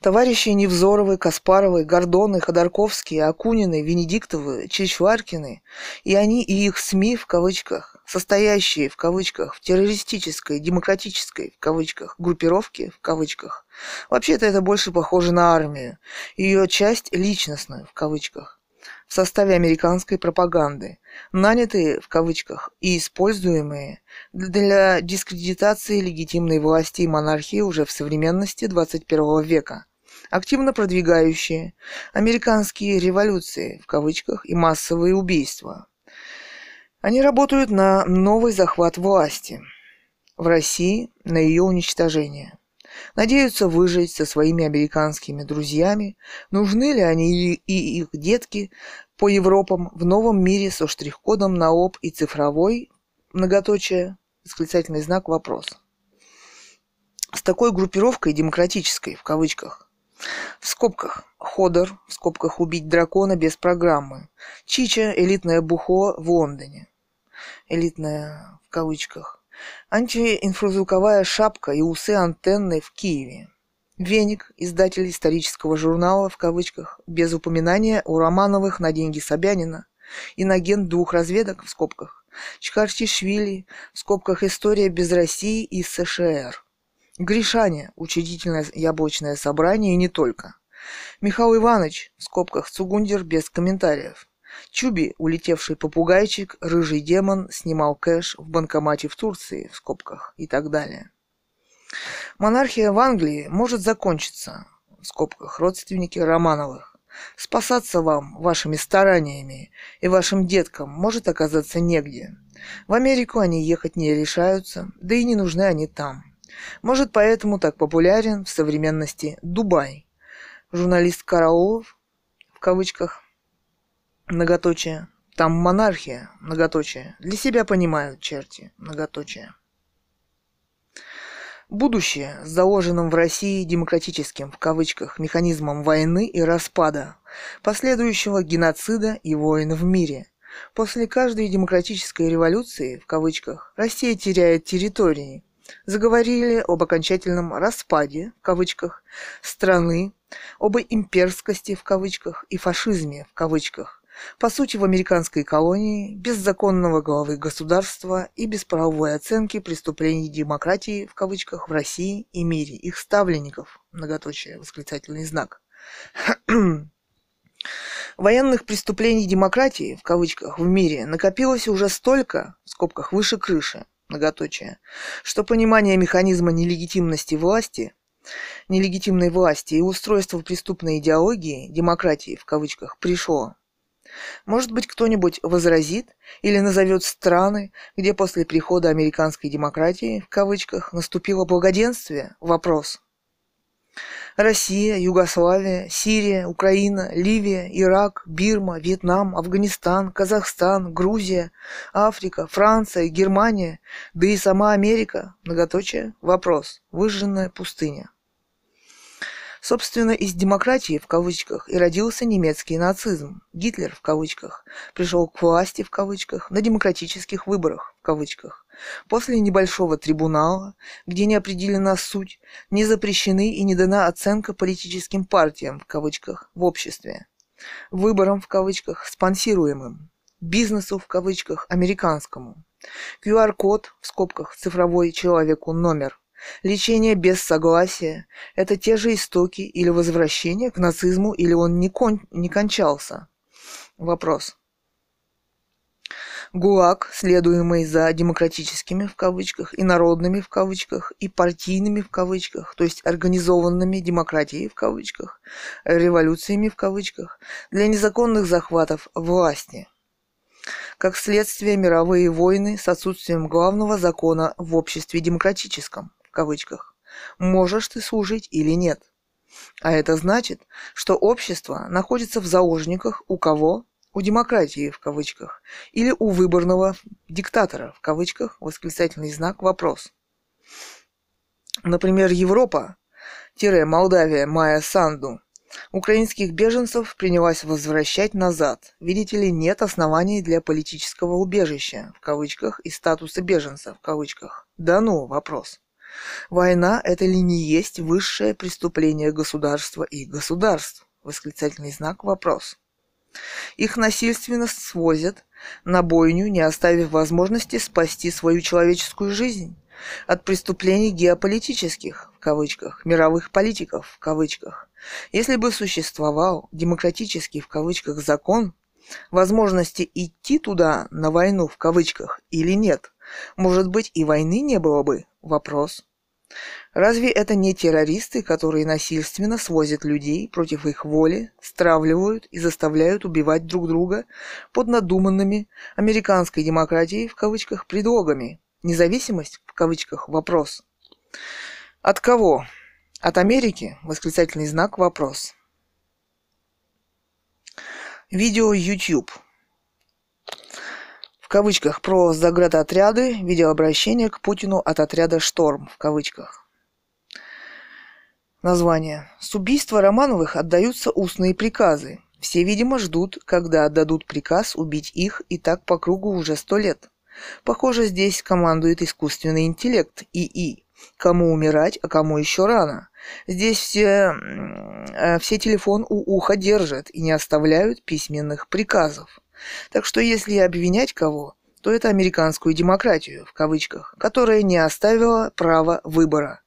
Товарищи 0.00 0.50
Невзоровы, 0.50 1.16
Каспаровы, 1.16 1.84
Гордоны, 1.84 2.40
Ходорковские, 2.40 3.24
Акунины, 3.24 3.82
Венедиктовы, 3.82 4.68
Чичваркины 4.68 5.62
и 6.02 6.14
они 6.14 6.42
и 6.42 6.66
их 6.66 6.76
СМИ 6.76 7.16
в 7.16 7.26
кавычках, 7.26 7.93
состоящие 8.06 8.88
в 8.88 8.96
кавычках 8.96 9.54
в 9.54 9.60
террористической, 9.60 10.60
демократической 10.60 11.54
в 11.56 11.58
кавычках 11.58 12.14
группировке 12.18 12.90
в 12.90 13.00
кавычках. 13.00 13.66
Вообще-то 14.10 14.46
это 14.46 14.60
больше 14.60 14.92
похоже 14.92 15.32
на 15.32 15.54
армию, 15.54 15.98
ее 16.36 16.66
часть 16.68 17.14
личностную 17.14 17.86
в 17.86 17.92
кавычках 17.92 18.60
в 19.06 19.14
составе 19.14 19.54
американской 19.54 20.18
пропаганды, 20.18 20.98
нанятые 21.32 22.00
в 22.00 22.08
кавычках 22.08 22.70
и 22.80 22.98
используемые 22.98 24.00
для 24.32 25.00
дискредитации 25.00 26.00
легитимной 26.00 26.58
власти 26.58 27.02
и 27.02 27.06
монархии 27.06 27.60
уже 27.60 27.84
в 27.84 27.90
современности 27.90 28.66
21 28.66 29.42
века 29.42 29.86
активно 30.30 30.72
продвигающие 30.72 31.74
американские 32.12 32.98
революции 32.98 33.80
в 33.82 33.86
кавычках 33.86 34.46
и 34.46 34.54
массовые 34.54 35.14
убийства. 35.14 35.86
Они 37.04 37.20
работают 37.20 37.68
на 37.68 38.06
новый 38.06 38.50
захват 38.50 38.96
власти 38.96 39.60
в 40.38 40.46
России, 40.46 41.10
на 41.22 41.36
ее 41.36 41.62
уничтожение. 41.62 42.58
Надеются 43.14 43.68
выжить 43.68 44.12
со 44.12 44.24
своими 44.24 44.64
американскими 44.64 45.42
друзьями, 45.42 46.16
нужны 46.50 46.94
ли 46.94 47.02
они 47.02 47.52
и 47.56 47.98
их 47.98 48.08
детки 48.14 48.70
по 49.18 49.28
Европам 49.28 49.90
в 49.94 50.06
новом 50.06 50.42
мире 50.42 50.70
со 50.70 50.86
штрих-кодом 50.86 51.52
на 51.56 51.72
ОП 51.72 51.98
и 52.00 52.08
цифровой, 52.08 52.90
многоточие, 53.34 54.16
восклицательный 54.42 55.02
знак, 55.02 55.28
вопрос. 55.28 55.78
С 57.34 57.42
такой 57.42 57.72
группировкой 57.72 58.32
демократической, 58.32 59.14
в 59.14 59.22
кавычках, 59.22 59.90
в 60.58 60.66
скобках 60.66 61.24
Ходор, 61.36 62.00
в 62.08 62.14
скобках 62.14 62.60
убить 62.60 62.88
дракона 62.88 63.36
без 63.36 63.58
программы. 63.58 64.30
Чича– 64.64 65.12
элитное 65.16 65.60
бухо 65.60 66.18
в 66.18 66.30
Лондоне. 66.30 66.88
Элитное 67.68 68.58
в 68.66 68.70
кавычках. 68.70 69.42
Антиинфразвуковая 69.90 71.24
шапка 71.24 71.72
и 71.72 71.80
усы 71.80 72.10
антенны 72.10 72.80
в 72.80 72.92
Киеве. 72.92 73.48
Веник, 73.96 74.50
издатель 74.56 75.08
исторического 75.08 75.76
журнала 75.76 76.28
в 76.28 76.36
кавычках, 76.36 77.00
без 77.06 77.32
упоминания 77.32 78.02
у 78.04 78.18
Романовых 78.18 78.80
на 78.80 78.92
деньги 78.92 79.20
Собянина. 79.20 79.86
Инагент 80.36 80.88
двух 80.88 81.12
разведок 81.12 81.64
в 81.64 81.68
скобках. 81.68 82.26
Чхартишвили 82.58 83.66
в 83.92 83.98
скобках 84.00 84.42
история 84.42 84.88
без 84.88 85.12
России 85.12 85.64
и 85.64 85.84
США. 85.84 86.52
Гришане, 87.18 87.92
учредительное 87.94 88.66
яблочное 88.74 89.36
собрание 89.36 89.94
и 89.94 89.96
не 89.96 90.08
только. 90.08 90.56
Михаил 91.20 91.56
Иванович, 91.56 92.12
в 92.18 92.24
скобках 92.24 92.68
Цугундер 92.68 93.22
без 93.22 93.48
комментариев. 93.48 94.26
Чуби, 94.70 95.14
улетевший 95.18 95.76
попугайчик, 95.76 96.56
рыжий 96.60 97.00
демон, 97.00 97.48
снимал 97.50 97.94
кэш 97.94 98.36
в 98.38 98.48
банкомате 98.48 99.08
в 99.08 99.16
Турции, 99.16 99.68
в 99.72 99.76
скобках, 99.76 100.34
и 100.36 100.46
так 100.46 100.70
далее. 100.70 101.10
Монархия 102.38 102.92
в 102.92 102.98
Англии 102.98 103.46
может 103.48 103.80
закончиться, 103.80 104.66
в 105.00 105.06
скобках, 105.06 105.60
родственники 105.60 106.18
Романовых. 106.18 106.96
Спасаться 107.36 108.02
вам 108.02 108.36
вашими 108.38 108.76
стараниями 108.76 109.70
и 110.00 110.08
вашим 110.08 110.46
деткам 110.46 110.90
может 110.90 111.28
оказаться 111.28 111.78
негде. 111.78 112.36
В 112.88 112.94
Америку 112.94 113.38
они 113.38 113.64
ехать 113.64 113.96
не 113.96 114.14
решаются, 114.14 114.90
да 115.00 115.14
и 115.14 115.24
не 115.24 115.36
нужны 115.36 115.62
они 115.62 115.86
там. 115.86 116.24
Может, 116.82 117.12
поэтому 117.12 117.58
так 117.58 117.76
популярен 117.76 118.44
в 118.44 118.48
современности 118.48 119.38
Дубай. 119.42 120.06
Журналист 120.72 121.22
Караулов, 121.22 121.96
в 122.52 122.58
кавычках, 122.58 123.23
многоточие, 124.26 125.08
там 125.36 125.52
монархия, 125.52 126.30
многоточие, 126.40 127.16
для 127.18 127.36
себя 127.36 127.64
понимают 127.64 128.20
черти, 128.20 128.72
многоточие. 128.76 129.54
Будущее 131.68 132.38
с 132.44 132.48
заложенным 132.48 133.10
в 133.10 133.14
России 133.14 133.64
демократическим, 133.64 134.52
в 134.52 134.58
кавычках, 134.58 135.18
механизмом 135.18 135.82
войны 135.82 136.26
и 136.26 136.40
распада, 136.40 137.16
последующего 137.62 138.42
геноцида 138.42 139.18
и 139.22 139.34
войн 139.34 139.72
в 139.74 139.82
мире. 139.82 140.26
После 140.74 141.08
каждой 141.08 141.48
демократической 141.48 142.28
революции, 142.28 142.98
в 142.98 143.06
кавычках, 143.06 143.72
Россия 143.76 144.14
теряет 144.14 144.66
территории, 144.66 145.42
заговорили 145.86 146.62
об 146.66 146.82
окончательном 146.82 147.54
«распаде» 147.54 148.32
в 148.38 148.42
кавычках 148.42 149.02
страны, 149.42 150.12
об 150.58 150.76
имперскости 150.76 151.74
в 151.74 151.82
кавычках 151.82 152.44
и 152.50 152.56
фашизме 152.56 153.26
в 153.30 153.34
кавычках, 153.34 154.03
по 154.38 154.50
сути 154.50 154.76
в 154.76 154.84
американской 154.84 155.44
колонии, 155.44 156.14
без 156.14 156.36
законного 156.36 157.00
главы 157.00 157.36
государства 157.36 158.28
и 158.36 158.46
без 158.46 158.64
правовой 158.64 159.14
оценки 159.14 159.60
преступлений 159.60 160.28
демократии 160.28 161.06
в 161.06 161.14
кавычках 161.14 161.68
в 161.68 161.72
России 161.72 162.26
и 162.32 162.44
мире, 162.44 162.74
их 162.76 162.96
ставленников, 162.98 163.80
многоточие, 163.92 164.58
восклицательный 164.58 165.24
знак. 165.24 165.60
Военных 168.16 168.64
преступлений 168.64 169.26
демократии, 169.26 169.96
в 169.96 170.02
кавычках, 170.02 170.58
в 170.58 170.66
мире 170.66 171.06
накопилось 171.06 171.66
уже 171.66 171.88
столько, 171.88 172.56
в 172.64 172.70
скобках, 172.70 173.12
выше 173.12 173.38
крыши, 173.38 173.86
многоточие, 174.08 174.78
что 175.22 175.44
понимание 175.44 175.96
механизма 175.96 176.52
нелегитимности 176.52 177.34
власти, 177.34 177.94
нелегитимной 178.68 179.30
власти 179.30 179.74
и 179.74 179.80
устройства 179.80 180.38
преступной 180.40 180.98
идеологии, 180.98 181.68
демократии 181.68 182.36
в 182.36 182.44
кавычках, 182.44 182.98
пришло. 182.98 183.56
Может 184.46 184.72
быть, 184.72 184.86
кто-нибудь 184.86 185.40
возразит 185.42 186.16
или 186.42 186.58
назовет 186.60 187.02
страны, 187.02 187.72
где 187.96 188.14
после 188.14 188.44
прихода 188.44 188.88
американской 188.88 189.50
демократии, 189.50 190.20
в 190.20 190.28
кавычках, 190.28 190.92
наступило 190.92 191.44
благоденствие? 191.44 192.36
Вопрос. 192.40 193.00
Россия, 194.36 194.98
Югославия, 194.98 195.88
Сирия, 195.88 196.46
Украина, 196.48 197.10
Ливия, 197.14 197.68
Ирак, 197.70 198.22
Бирма, 198.26 198.80
Вьетнам, 198.80 199.36
Афганистан, 199.36 200.10
Казахстан, 200.10 200.92
Грузия, 200.92 201.52
Африка, 201.92 202.48
Франция, 202.48 203.08
Германия, 203.08 203.78
да 204.12 204.26
и 204.26 204.36
сама 204.36 204.72
Америка, 204.72 205.34
многоточие, 205.44 206.14
вопрос, 206.20 206.82
выжженная 206.90 207.48
пустыня. 207.48 208.10
Собственно, 209.66 210.10
из 210.10 210.34
демократии 210.34 210.98
в 210.98 211.06
кавычках 211.06 211.70
и 211.70 211.78
родился 211.78 212.26
немецкий 212.26 212.76
нацизм. 212.76 213.40
Гитлер 213.54 213.94
в 213.94 214.02
кавычках 214.02 214.62
пришел 214.92 215.26
к 215.26 215.40
власти 215.40 215.82
в 215.82 215.88
кавычках 215.88 216.50
на 216.50 216.60
демократических 216.60 217.46
выборах 217.46 217.94
в 217.98 218.02
кавычках. 218.02 218.66
После 219.08 219.40
небольшого 219.40 219.96
трибунала, 219.96 220.74
где 221.06 221.24
не 221.24 221.34
определена 221.34 221.96
суть, 221.96 222.40
не 222.68 222.84
запрещены 222.84 223.54
и 223.54 223.64
не 223.64 223.74
дана 223.74 224.06
оценка 224.06 224.52
политическим 224.52 225.24
партиям 225.24 225.80
в 225.80 225.86
кавычках 225.86 226.50
в 226.54 226.62
обществе. 226.62 227.26
Выборам 227.90 228.42
в 228.42 228.48
кавычках 228.48 229.06
спонсируемым. 229.06 230.10
Бизнесу 230.42 230.98
в 230.98 231.06
кавычках 231.06 231.64
американскому. 231.70 232.62
QR-код 233.24 233.94
в 234.02 234.06
скобках 234.06 234.54
цифровой 234.54 235.10
человеку 235.10 235.72
номер 235.72 236.20
Лечение 236.62 237.14
без 237.14 237.42
согласия– 237.42 238.26
это 238.56 238.76
те 238.76 238.96
же 238.96 239.14
истоки 239.14 239.62
или 239.62 239.88
возвращение 239.88 240.70
к 240.70 240.78
нацизму, 240.78 241.32
или 241.32 241.52
он 241.52 241.78
не, 241.78 241.88
кон... 241.88 242.26
не 242.30 242.48
кончался? 242.48 243.28
Вопрос. 243.96 244.56
ГУЛАГ, 246.52 247.10
следуемый 247.12 247.84
за 247.84 248.12
демократическими 248.12 249.06
в 249.06 249.16
кавычках 249.16 249.76
и 249.76 249.82
народными 249.82 250.40
в 250.40 250.48
кавычках 250.48 251.12
и 251.18 251.28
партийными 251.28 252.00
в 252.00 252.10
кавычках, 252.10 252.76
то 252.76 252.84
есть 252.84 253.04
организованными 253.04 253.98
демократией 253.98 254.68
в 254.68 254.74
кавычках, 254.74 255.40
революциями 255.84 256.68
в 256.68 256.76
кавычках, 256.76 257.40
для 257.72 257.88
незаконных 257.88 258.46
захватов 258.46 259.08
власти. 259.16 259.88
Как 260.96 261.16
следствие 261.16 261.76
мировые 261.76 262.30
войны 262.30 262.78
с 262.78 262.86
отсутствием 262.86 263.48
главного 263.48 263.98
закона 263.98 264.54
в 264.56 264.76
обществе 264.76 265.18
демократическом– 265.18 266.12
кавычках, 266.34 266.94
можешь 267.38 267.88
ты 267.88 268.00
служить 268.00 268.48
или 268.50 268.72
нет. 268.72 269.00
А 269.80 269.92
это 269.92 270.16
значит, 270.16 270.66
что 270.94 271.14
общество 271.14 271.86
находится 271.88 272.40
в 272.40 272.46
заложниках 272.46 273.22
у 273.28 273.38
кого? 273.38 273.86
У 274.12 274.20
демократии 274.20 274.90
в 274.90 275.00
кавычках. 275.00 275.62
Или 275.92 276.14
у 276.16 276.30
выборного 276.30 276.96
диктатора 277.28 277.92
в 277.96 278.00
кавычках, 278.00 278.56
восклицательный 278.60 279.32
знак, 279.32 279.62
вопрос. 279.62 280.12
Например, 281.82 282.30
Европа, 282.30 282.96
Молдавия, 283.60 284.46
Майя 284.46 284.80
Санду, 284.80 285.40
украинских 285.90 286.52
беженцев 286.52 287.16
принялась 287.16 287.64
возвращать 287.64 288.34
назад. 288.34 288.94
Видите 289.00 289.40
ли, 289.40 289.50
нет 289.50 289.82
оснований 289.82 290.42
для 290.42 290.60
политического 290.60 291.34
убежища, 291.34 292.12
в 292.16 292.20
кавычках, 292.20 292.80
и 292.80 292.90
статуса 292.90 293.42
беженца, 293.42 293.94
в 293.94 294.00
кавычках. 294.00 294.68
Да 294.76 295.00
ну, 295.00 295.26
вопрос. 295.26 295.80
Война– 296.50 297.00
это 297.04 297.24
ли 297.24 297.40
не 297.40 297.62
есть 297.62 297.98
высшее 298.00 298.54
преступление 298.54 299.32
государства 299.32 300.04
и 300.04 300.24
государств? 300.24 301.06
Восклицательный 301.22 301.90
знак 301.90 302.24
вопрос. 302.24 302.78
Их 303.76 303.96
насильственно 303.96 304.66
свозят 304.66 305.44
на 305.84 306.02
бойню, 306.02 306.48
не 306.48 306.60
оставив 306.60 307.10
возможности 307.10 307.78
спасти 307.78 308.30
свою 308.30 308.60
человеческую 308.60 309.34
жизнь 309.34 309.76
от 310.26 310.44
преступлений 310.44 311.10
геополитических, 311.10 312.30
в 312.36 312.38
кавычках, 312.38 313.04
мировых 313.04 313.50
политиков, 313.50 314.06
в 314.06 314.18
кавычках. 314.18 314.88
Если 315.32 315.56
бы 315.56 315.72
существовал 315.72 316.68
демократический, 316.72 317.60
в 317.60 317.68
кавычках, 317.68 318.18
закон, 318.18 318.74
возможности 319.30 320.10
идти 320.14 320.58
туда, 320.58 321.08
на 321.10 321.30
войну, 321.30 321.68
в 321.68 321.76
кавычках, 321.76 322.40
или 322.50 322.72
нет, 322.72 323.12
может 323.56 323.88
быть, 323.88 324.10
и 324.14 324.24
войны 324.24 324.60
не 324.60 324.78
было 324.78 325.02
бы, 325.02 325.24
Вопрос. 325.44 326.06
Разве 326.94 327.30
это 327.30 327.54
не 327.54 327.74
террористы, 327.74 328.42
которые 328.42 328.86
насильственно 328.86 329.58
свозят 329.58 330.02
людей 330.02 330.48
против 330.48 330.86
их 330.86 331.04
воли, 331.04 331.52
стравливают 331.60 332.46
и 332.46 332.58
заставляют 332.58 333.26
убивать 333.26 333.66
друг 333.66 333.86
друга 333.86 334.24
под 334.72 334.88
надуманными 334.88 335.68
«американской 335.96 336.64
демократией» 336.64 337.28
в 337.28 337.34
кавычках 337.34 337.86
предлогами? 337.86 338.58
Независимость 338.82 339.60
в 339.66 339.74
кавычках 339.74 340.30
вопрос. 340.30 340.82
От 342.00 342.20
кого? 342.20 342.64
От 343.20 343.36
Америки? 343.36 343.98
Восклицательный 344.02 344.66
знак 344.66 344.96
вопрос. 344.96 345.54
Видео 348.30 348.72
YouTube 348.72 349.30
кавычках 351.48 352.00
про 352.00 352.32
заградотряды, 352.32 353.34
видеообращение 353.42 354.30
к 354.30 354.40
Путину 354.40 354.78
от 354.78 355.00
отряда 355.00 355.40
«Шторм» 355.40 355.88
в 355.92 355.98
кавычках. 355.98 356.68
Название. 358.62 359.28
С 359.40 359.54
убийства 359.54 360.00
Романовых 360.00 360.56
отдаются 360.56 361.10
устные 361.10 361.54
приказы. 361.54 362.20
Все, 362.40 362.64
видимо, 362.64 362.98
ждут, 362.98 363.38
когда 363.44 363.84
отдадут 363.84 364.26
приказ 364.26 364.74
убить 364.74 365.10
их, 365.14 365.42
и 365.50 365.58
так 365.58 365.84
по 365.84 365.98
кругу 365.98 366.30
уже 366.30 366.56
сто 366.56 366.78
лет. 366.78 367.10
Похоже, 367.62 368.06
здесь 368.06 368.42
командует 368.42 369.02
искусственный 369.02 369.66
интеллект, 369.66 370.22
ИИ. 370.32 370.84
Кому 371.18 371.52
умирать, 371.52 371.98
а 372.02 372.08
кому 372.08 372.38
еще 372.38 372.66
рано. 372.66 373.08
Здесь 373.46 373.78
все, 373.78 374.32
э, 375.12 375.38
все 375.40 375.58
телефон 375.58 376.06
у 376.08 376.36
уха 376.36 376.56
держат 376.56 377.10
и 377.10 377.20
не 377.20 377.32
оставляют 377.32 378.02
письменных 378.02 378.68
приказов. 378.68 379.40
Так 379.90 380.04
что 380.04 380.20
если 380.20 380.56
обвинять 380.58 381.12
кого, 381.12 381.54
то 381.80 381.90
это 381.90 382.08
американскую 382.08 382.74
демократию, 382.74 383.44
в 383.44 383.52
кавычках, 383.52 384.14
которая 384.18 384.62
не 384.62 384.78
оставила 384.78 385.52
права 385.54 386.00
выбора. 386.02 386.62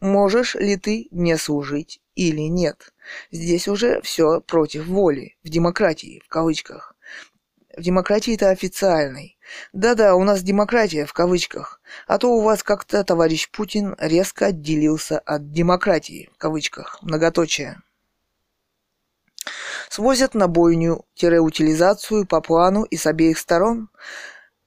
Можешь 0.00 0.54
ли 0.54 0.76
ты 0.76 1.08
мне 1.10 1.36
служить 1.36 2.00
или 2.14 2.42
нет? 2.42 2.92
Здесь 3.30 3.68
уже 3.68 4.00
все 4.02 4.40
против 4.40 4.86
воли, 4.86 5.36
в 5.44 5.48
демократии, 5.48 6.22
в 6.24 6.28
кавычках. 6.28 6.94
В 7.76 7.82
демократии 7.82 8.34
это 8.34 8.50
официальной. 8.50 9.38
Да-да, 9.72 10.14
у 10.14 10.24
нас 10.24 10.42
демократия 10.42 11.06
в 11.06 11.12
кавычках. 11.12 11.80
А 12.06 12.18
то 12.18 12.28
у 12.34 12.40
вас 12.40 12.62
как-то 12.62 13.04
товарищ 13.04 13.50
Путин 13.50 13.94
резко 13.98 14.46
отделился 14.46 15.18
от 15.18 15.52
демократии 15.52 16.30
в 16.34 16.38
кавычках. 16.38 16.98
Многоточие 17.02 17.80
свозят 19.92 20.34
на 20.34 20.48
бойню-утилизацию 20.48 22.26
по 22.26 22.40
плану 22.40 22.84
и 22.84 22.96
с 22.96 23.06
обеих 23.06 23.38
сторон. 23.38 23.90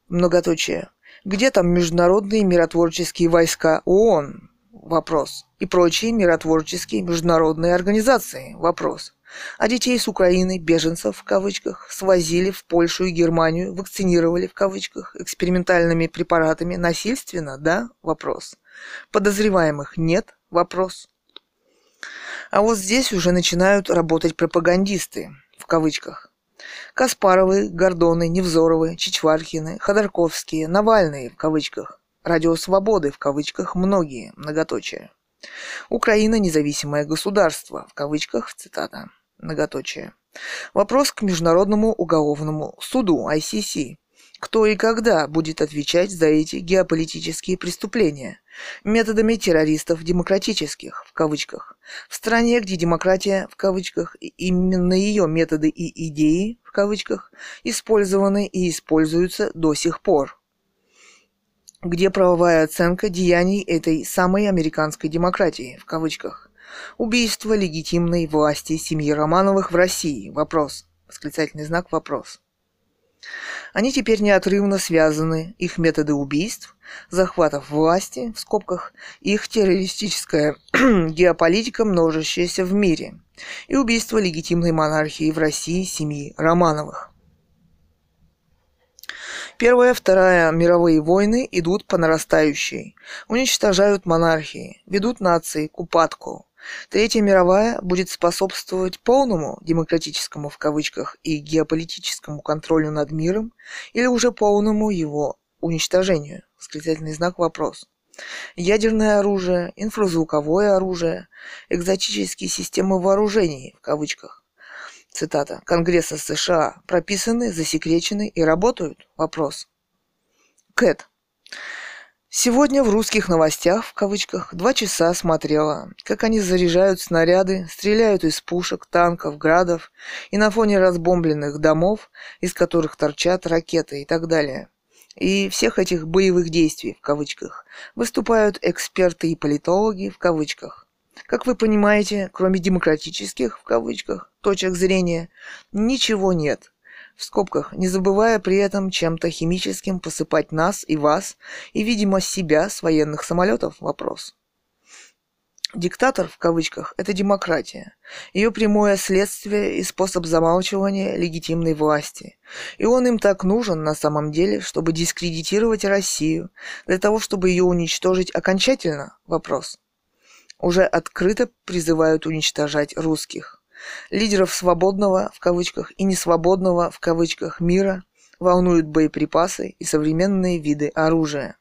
Многоточие. 0.07 0.89
Где 1.23 1.49
там 1.49 1.67
международные 1.69 2.43
миротворческие 2.43 3.29
войска 3.29 3.81
ООН? 3.85 4.51
Вопрос. 4.71 5.47
И 5.57 5.65
прочие 5.65 6.11
миротворческие 6.11 7.01
международные 7.01 7.73
организации? 7.73 8.53
Вопрос. 8.53 9.15
А 9.57 9.67
детей 9.67 9.97
с 9.97 10.07
Украины, 10.07 10.59
беженцев 10.59 11.17
в 11.17 11.23
кавычках, 11.23 11.87
свозили 11.89 12.51
в 12.51 12.63
Польшу 12.63 13.05
и 13.05 13.11
Германию, 13.11 13.73
вакцинировали 13.73 14.45
в 14.45 14.53
кавычках 14.53 15.15
экспериментальными 15.15 16.05
препаратами 16.05 16.75
насильственно, 16.75 17.57
да? 17.57 17.89
Вопрос. 18.03 18.57
Подозреваемых 19.11 19.97
нет? 19.97 20.35
Вопрос. 20.51 21.09
А 22.55 22.61
вот 22.61 22.77
здесь 22.77 23.11
уже 23.11 23.33
начинают 23.33 23.89
работать 23.89 24.37
пропагандисты, 24.37 25.35
в 25.57 25.65
кавычках. 25.65 26.31
Каспаровы, 26.93 27.67
Гордоны, 27.67 28.29
Невзоровы, 28.29 28.95
Чичваркины, 28.95 29.77
Ходорковские, 29.77 30.69
Навальные, 30.69 31.31
в 31.31 31.35
кавычках. 31.35 31.99
Радио 32.23 32.55
Свободы, 32.55 33.11
в 33.11 33.17
кавычках, 33.17 33.75
многие, 33.75 34.31
многоточие. 34.37 35.11
Украина– 35.89 36.35
независимое 36.39 37.03
государство, 37.03 37.87
в 37.89 37.93
кавычках, 37.93 38.53
цитата, 38.53 39.09
многоточие. 39.37 40.13
Вопрос 40.73 41.11
к 41.11 41.23
Международному 41.23 41.91
уголовному 41.91 42.77
суду, 42.79 43.27
ICC. 43.29 43.97
Кто 44.39 44.65
и 44.65 44.77
когда 44.77 45.27
будет 45.27 45.59
отвечать 45.59 46.09
за 46.09 46.27
эти 46.27 46.55
геополитические 46.55 47.57
преступления? 47.57 48.39
Методами 48.83 49.35
террористов 49.35 50.03
демократических, 50.03 51.05
в 51.07 51.13
кавычках. 51.13 51.77
В 52.09 52.15
стране, 52.15 52.59
где 52.59 52.75
демократия, 52.75 53.47
в 53.51 53.55
кавычках, 53.55 54.15
именно 54.19 54.93
ее 54.93 55.27
методы 55.27 55.69
и 55.69 56.07
идеи, 56.09 56.59
в 56.63 56.71
кавычках, 56.71 57.31
использованы 57.63 58.47
и 58.47 58.69
используются 58.69 59.51
до 59.53 59.73
сих 59.73 60.01
пор. 60.01 60.39
Где 61.81 62.09
правовая 62.09 62.63
оценка 62.63 63.09
деяний 63.09 63.61
этой 63.61 64.05
самой 64.05 64.47
американской 64.49 65.09
демократии, 65.09 65.77
в 65.81 65.85
кавычках. 65.85 66.49
Убийство 66.97 67.53
легитимной 67.55 68.27
власти 68.27 68.77
семьи 68.77 69.11
Романовых 69.11 69.71
в 69.71 69.75
России. 69.75 70.29
Вопрос. 70.29 70.87
Восклицательный 71.07 71.65
знак 71.65 71.91
вопрос. 71.91 72.41
Они 73.73 73.91
теперь 73.91 74.21
неотрывно 74.21 74.77
связаны, 74.77 75.55
их 75.57 75.77
методы 75.77 76.13
убийств, 76.13 76.75
захватов 77.09 77.69
власти, 77.69 78.31
в 78.35 78.39
скобках, 78.39 78.93
их 79.21 79.47
террористическая 79.47 80.55
геополитика, 80.73 81.85
множащаяся 81.85 82.63
в 82.63 82.73
мире, 82.73 83.19
и 83.67 83.75
убийство 83.75 84.17
легитимной 84.17 84.71
монархии 84.71 85.31
в 85.31 85.37
России 85.37 85.83
семьи 85.83 86.33
Романовых. 86.37 87.11
Первая, 89.57 89.93
Вторая 89.93 90.51
мировые 90.51 91.01
войны 91.01 91.47
идут 91.49 91.85
по 91.85 91.97
нарастающей, 91.97 92.95
уничтожают 93.29 94.05
монархии, 94.05 94.81
ведут 94.85 95.21
нации 95.21 95.67
к 95.67 95.79
упадку, 95.79 96.45
Третья 96.89 97.21
мировая 97.21 97.79
будет 97.81 98.09
способствовать 98.09 98.99
полному 98.99 99.57
демократическому 99.61 100.49
в 100.49 100.57
кавычках 100.57 101.17
и 101.23 101.37
геополитическому 101.37 102.41
контролю 102.41 102.91
над 102.91 103.11
миром 103.11 103.53
или 103.93 104.05
уже 104.05 104.31
полному 104.31 104.89
его 104.89 105.37
уничтожению? 105.59 106.43
Восклицательный 106.57 107.13
знак 107.13 107.39
вопрос. 107.39 107.87
Ядерное 108.55 109.19
оружие, 109.19 109.73
инфразвуковое 109.75 110.75
оружие, 110.75 111.27
экзотические 111.69 112.49
системы 112.49 113.01
вооружений 113.01 113.75
в 113.77 113.81
кавычках. 113.81 114.43
Цитата. 115.11 115.61
Конгресса 115.65 116.17
США 116.17 116.81
прописаны, 116.87 117.51
засекречены 117.51 118.27
и 118.27 118.41
работают? 118.41 119.07
Вопрос. 119.15 119.67
Кэт. 120.73 121.07
Сегодня 122.37 122.83
в 122.83 122.89
русских 122.89 123.29
новостях, 123.29 123.85
в 123.85 123.93
кавычках, 123.93 124.53
два 124.53 124.73
часа 124.73 125.13
смотрела, 125.13 125.93
как 126.03 126.25
они 126.25 126.41
заряжают 126.41 126.99
снаряды, 126.99 127.65
стреляют 127.71 128.25
из 128.25 128.41
пушек, 128.41 128.87
танков, 128.87 129.37
градов 129.37 129.89
и 130.31 130.37
на 130.37 130.51
фоне 130.51 130.79
разбомбленных 130.79 131.59
домов, 131.59 132.11
из 132.41 132.53
которых 132.53 132.97
торчат 132.97 133.47
ракеты 133.47 134.01
и 134.01 134.05
так 134.05 134.27
далее. 134.27 134.67
И 135.15 135.47
всех 135.47 135.79
этих 135.79 136.09
боевых 136.09 136.49
действий, 136.49 136.97
в 136.99 137.01
кавычках, 137.01 137.65
выступают 137.95 138.59
эксперты 138.61 139.31
и 139.31 139.37
политологи, 139.37 140.09
в 140.09 140.17
кавычках. 140.17 140.87
Как 141.27 141.45
вы 141.45 141.55
понимаете, 141.55 142.29
кроме 142.33 142.59
демократических, 142.59 143.59
в 143.59 143.63
кавычках, 143.63 144.29
точек 144.41 144.75
зрения, 144.75 145.29
ничего 145.71 146.33
нет– 146.33 146.73
в 147.15 147.23
скобках, 147.23 147.73
не 147.73 147.87
забывая 147.87 148.39
при 148.39 148.57
этом 148.57 148.89
чем-то 148.89 149.29
химическим 149.29 149.99
посыпать 149.99 150.51
нас 150.51 150.83
и 150.87 150.97
вас, 150.97 151.37
и, 151.73 151.83
видимо, 151.83 152.21
себя 152.21 152.69
с 152.69 152.81
военных 152.81 153.23
самолетов? 153.23 153.75
Вопрос. 153.79 154.35
Диктатор, 155.75 156.29
в 156.29 156.37
кавычках, 156.37 156.93
это 156.95 157.11
демократия. 157.11 157.95
Ее 158.33 158.49
прямое 158.51 158.95
следствие 158.95 159.77
и 159.77 159.83
способ 159.83 160.25
замалчивания 160.25 161.17
легитимной 161.17 161.73
власти. 161.73 162.37
И 162.77 162.85
он 162.85 163.05
им 163.07 163.19
так 163.19 163.43
нужен 163.43 163.83
на 163.83 163.93
самом 163.93 164.31
деле, 164.31 164.61
чтобы 164.61 164.93
дискредитировать 164.93 165.83
Россию, 165.83 166.49
для 166.87 166.97
того, 166.97 167.19
чтобы 167.19 167.49
ее 167.49 167.63
уничтожить 167.63 168.33
окончательно? 168.33 169.17
Вопрос. 169.27 169.77
Уже 170.59 170.83
открыто 170.83 171.49
призывают 171.65 172.25
уничтожать 172.25 172.95
русских. 172.95 173.61
Лидеров 174.09 174.53
свободного, 174.53 175.31
в 175.33 175.39
кавычках, 175.39 175.91
и 175.97 176.03
несвободного, 176.03 176.91
в 176.91 176.99
кавычках, 176.99 177.59
мира 177.59 178.03
волнуют 178.39 178.85
боеприпасы 178.85 179.75
и 179.79 179.85
современные 179.85 180.59
виды 180.59 180.89
оружия. 180.89 181.57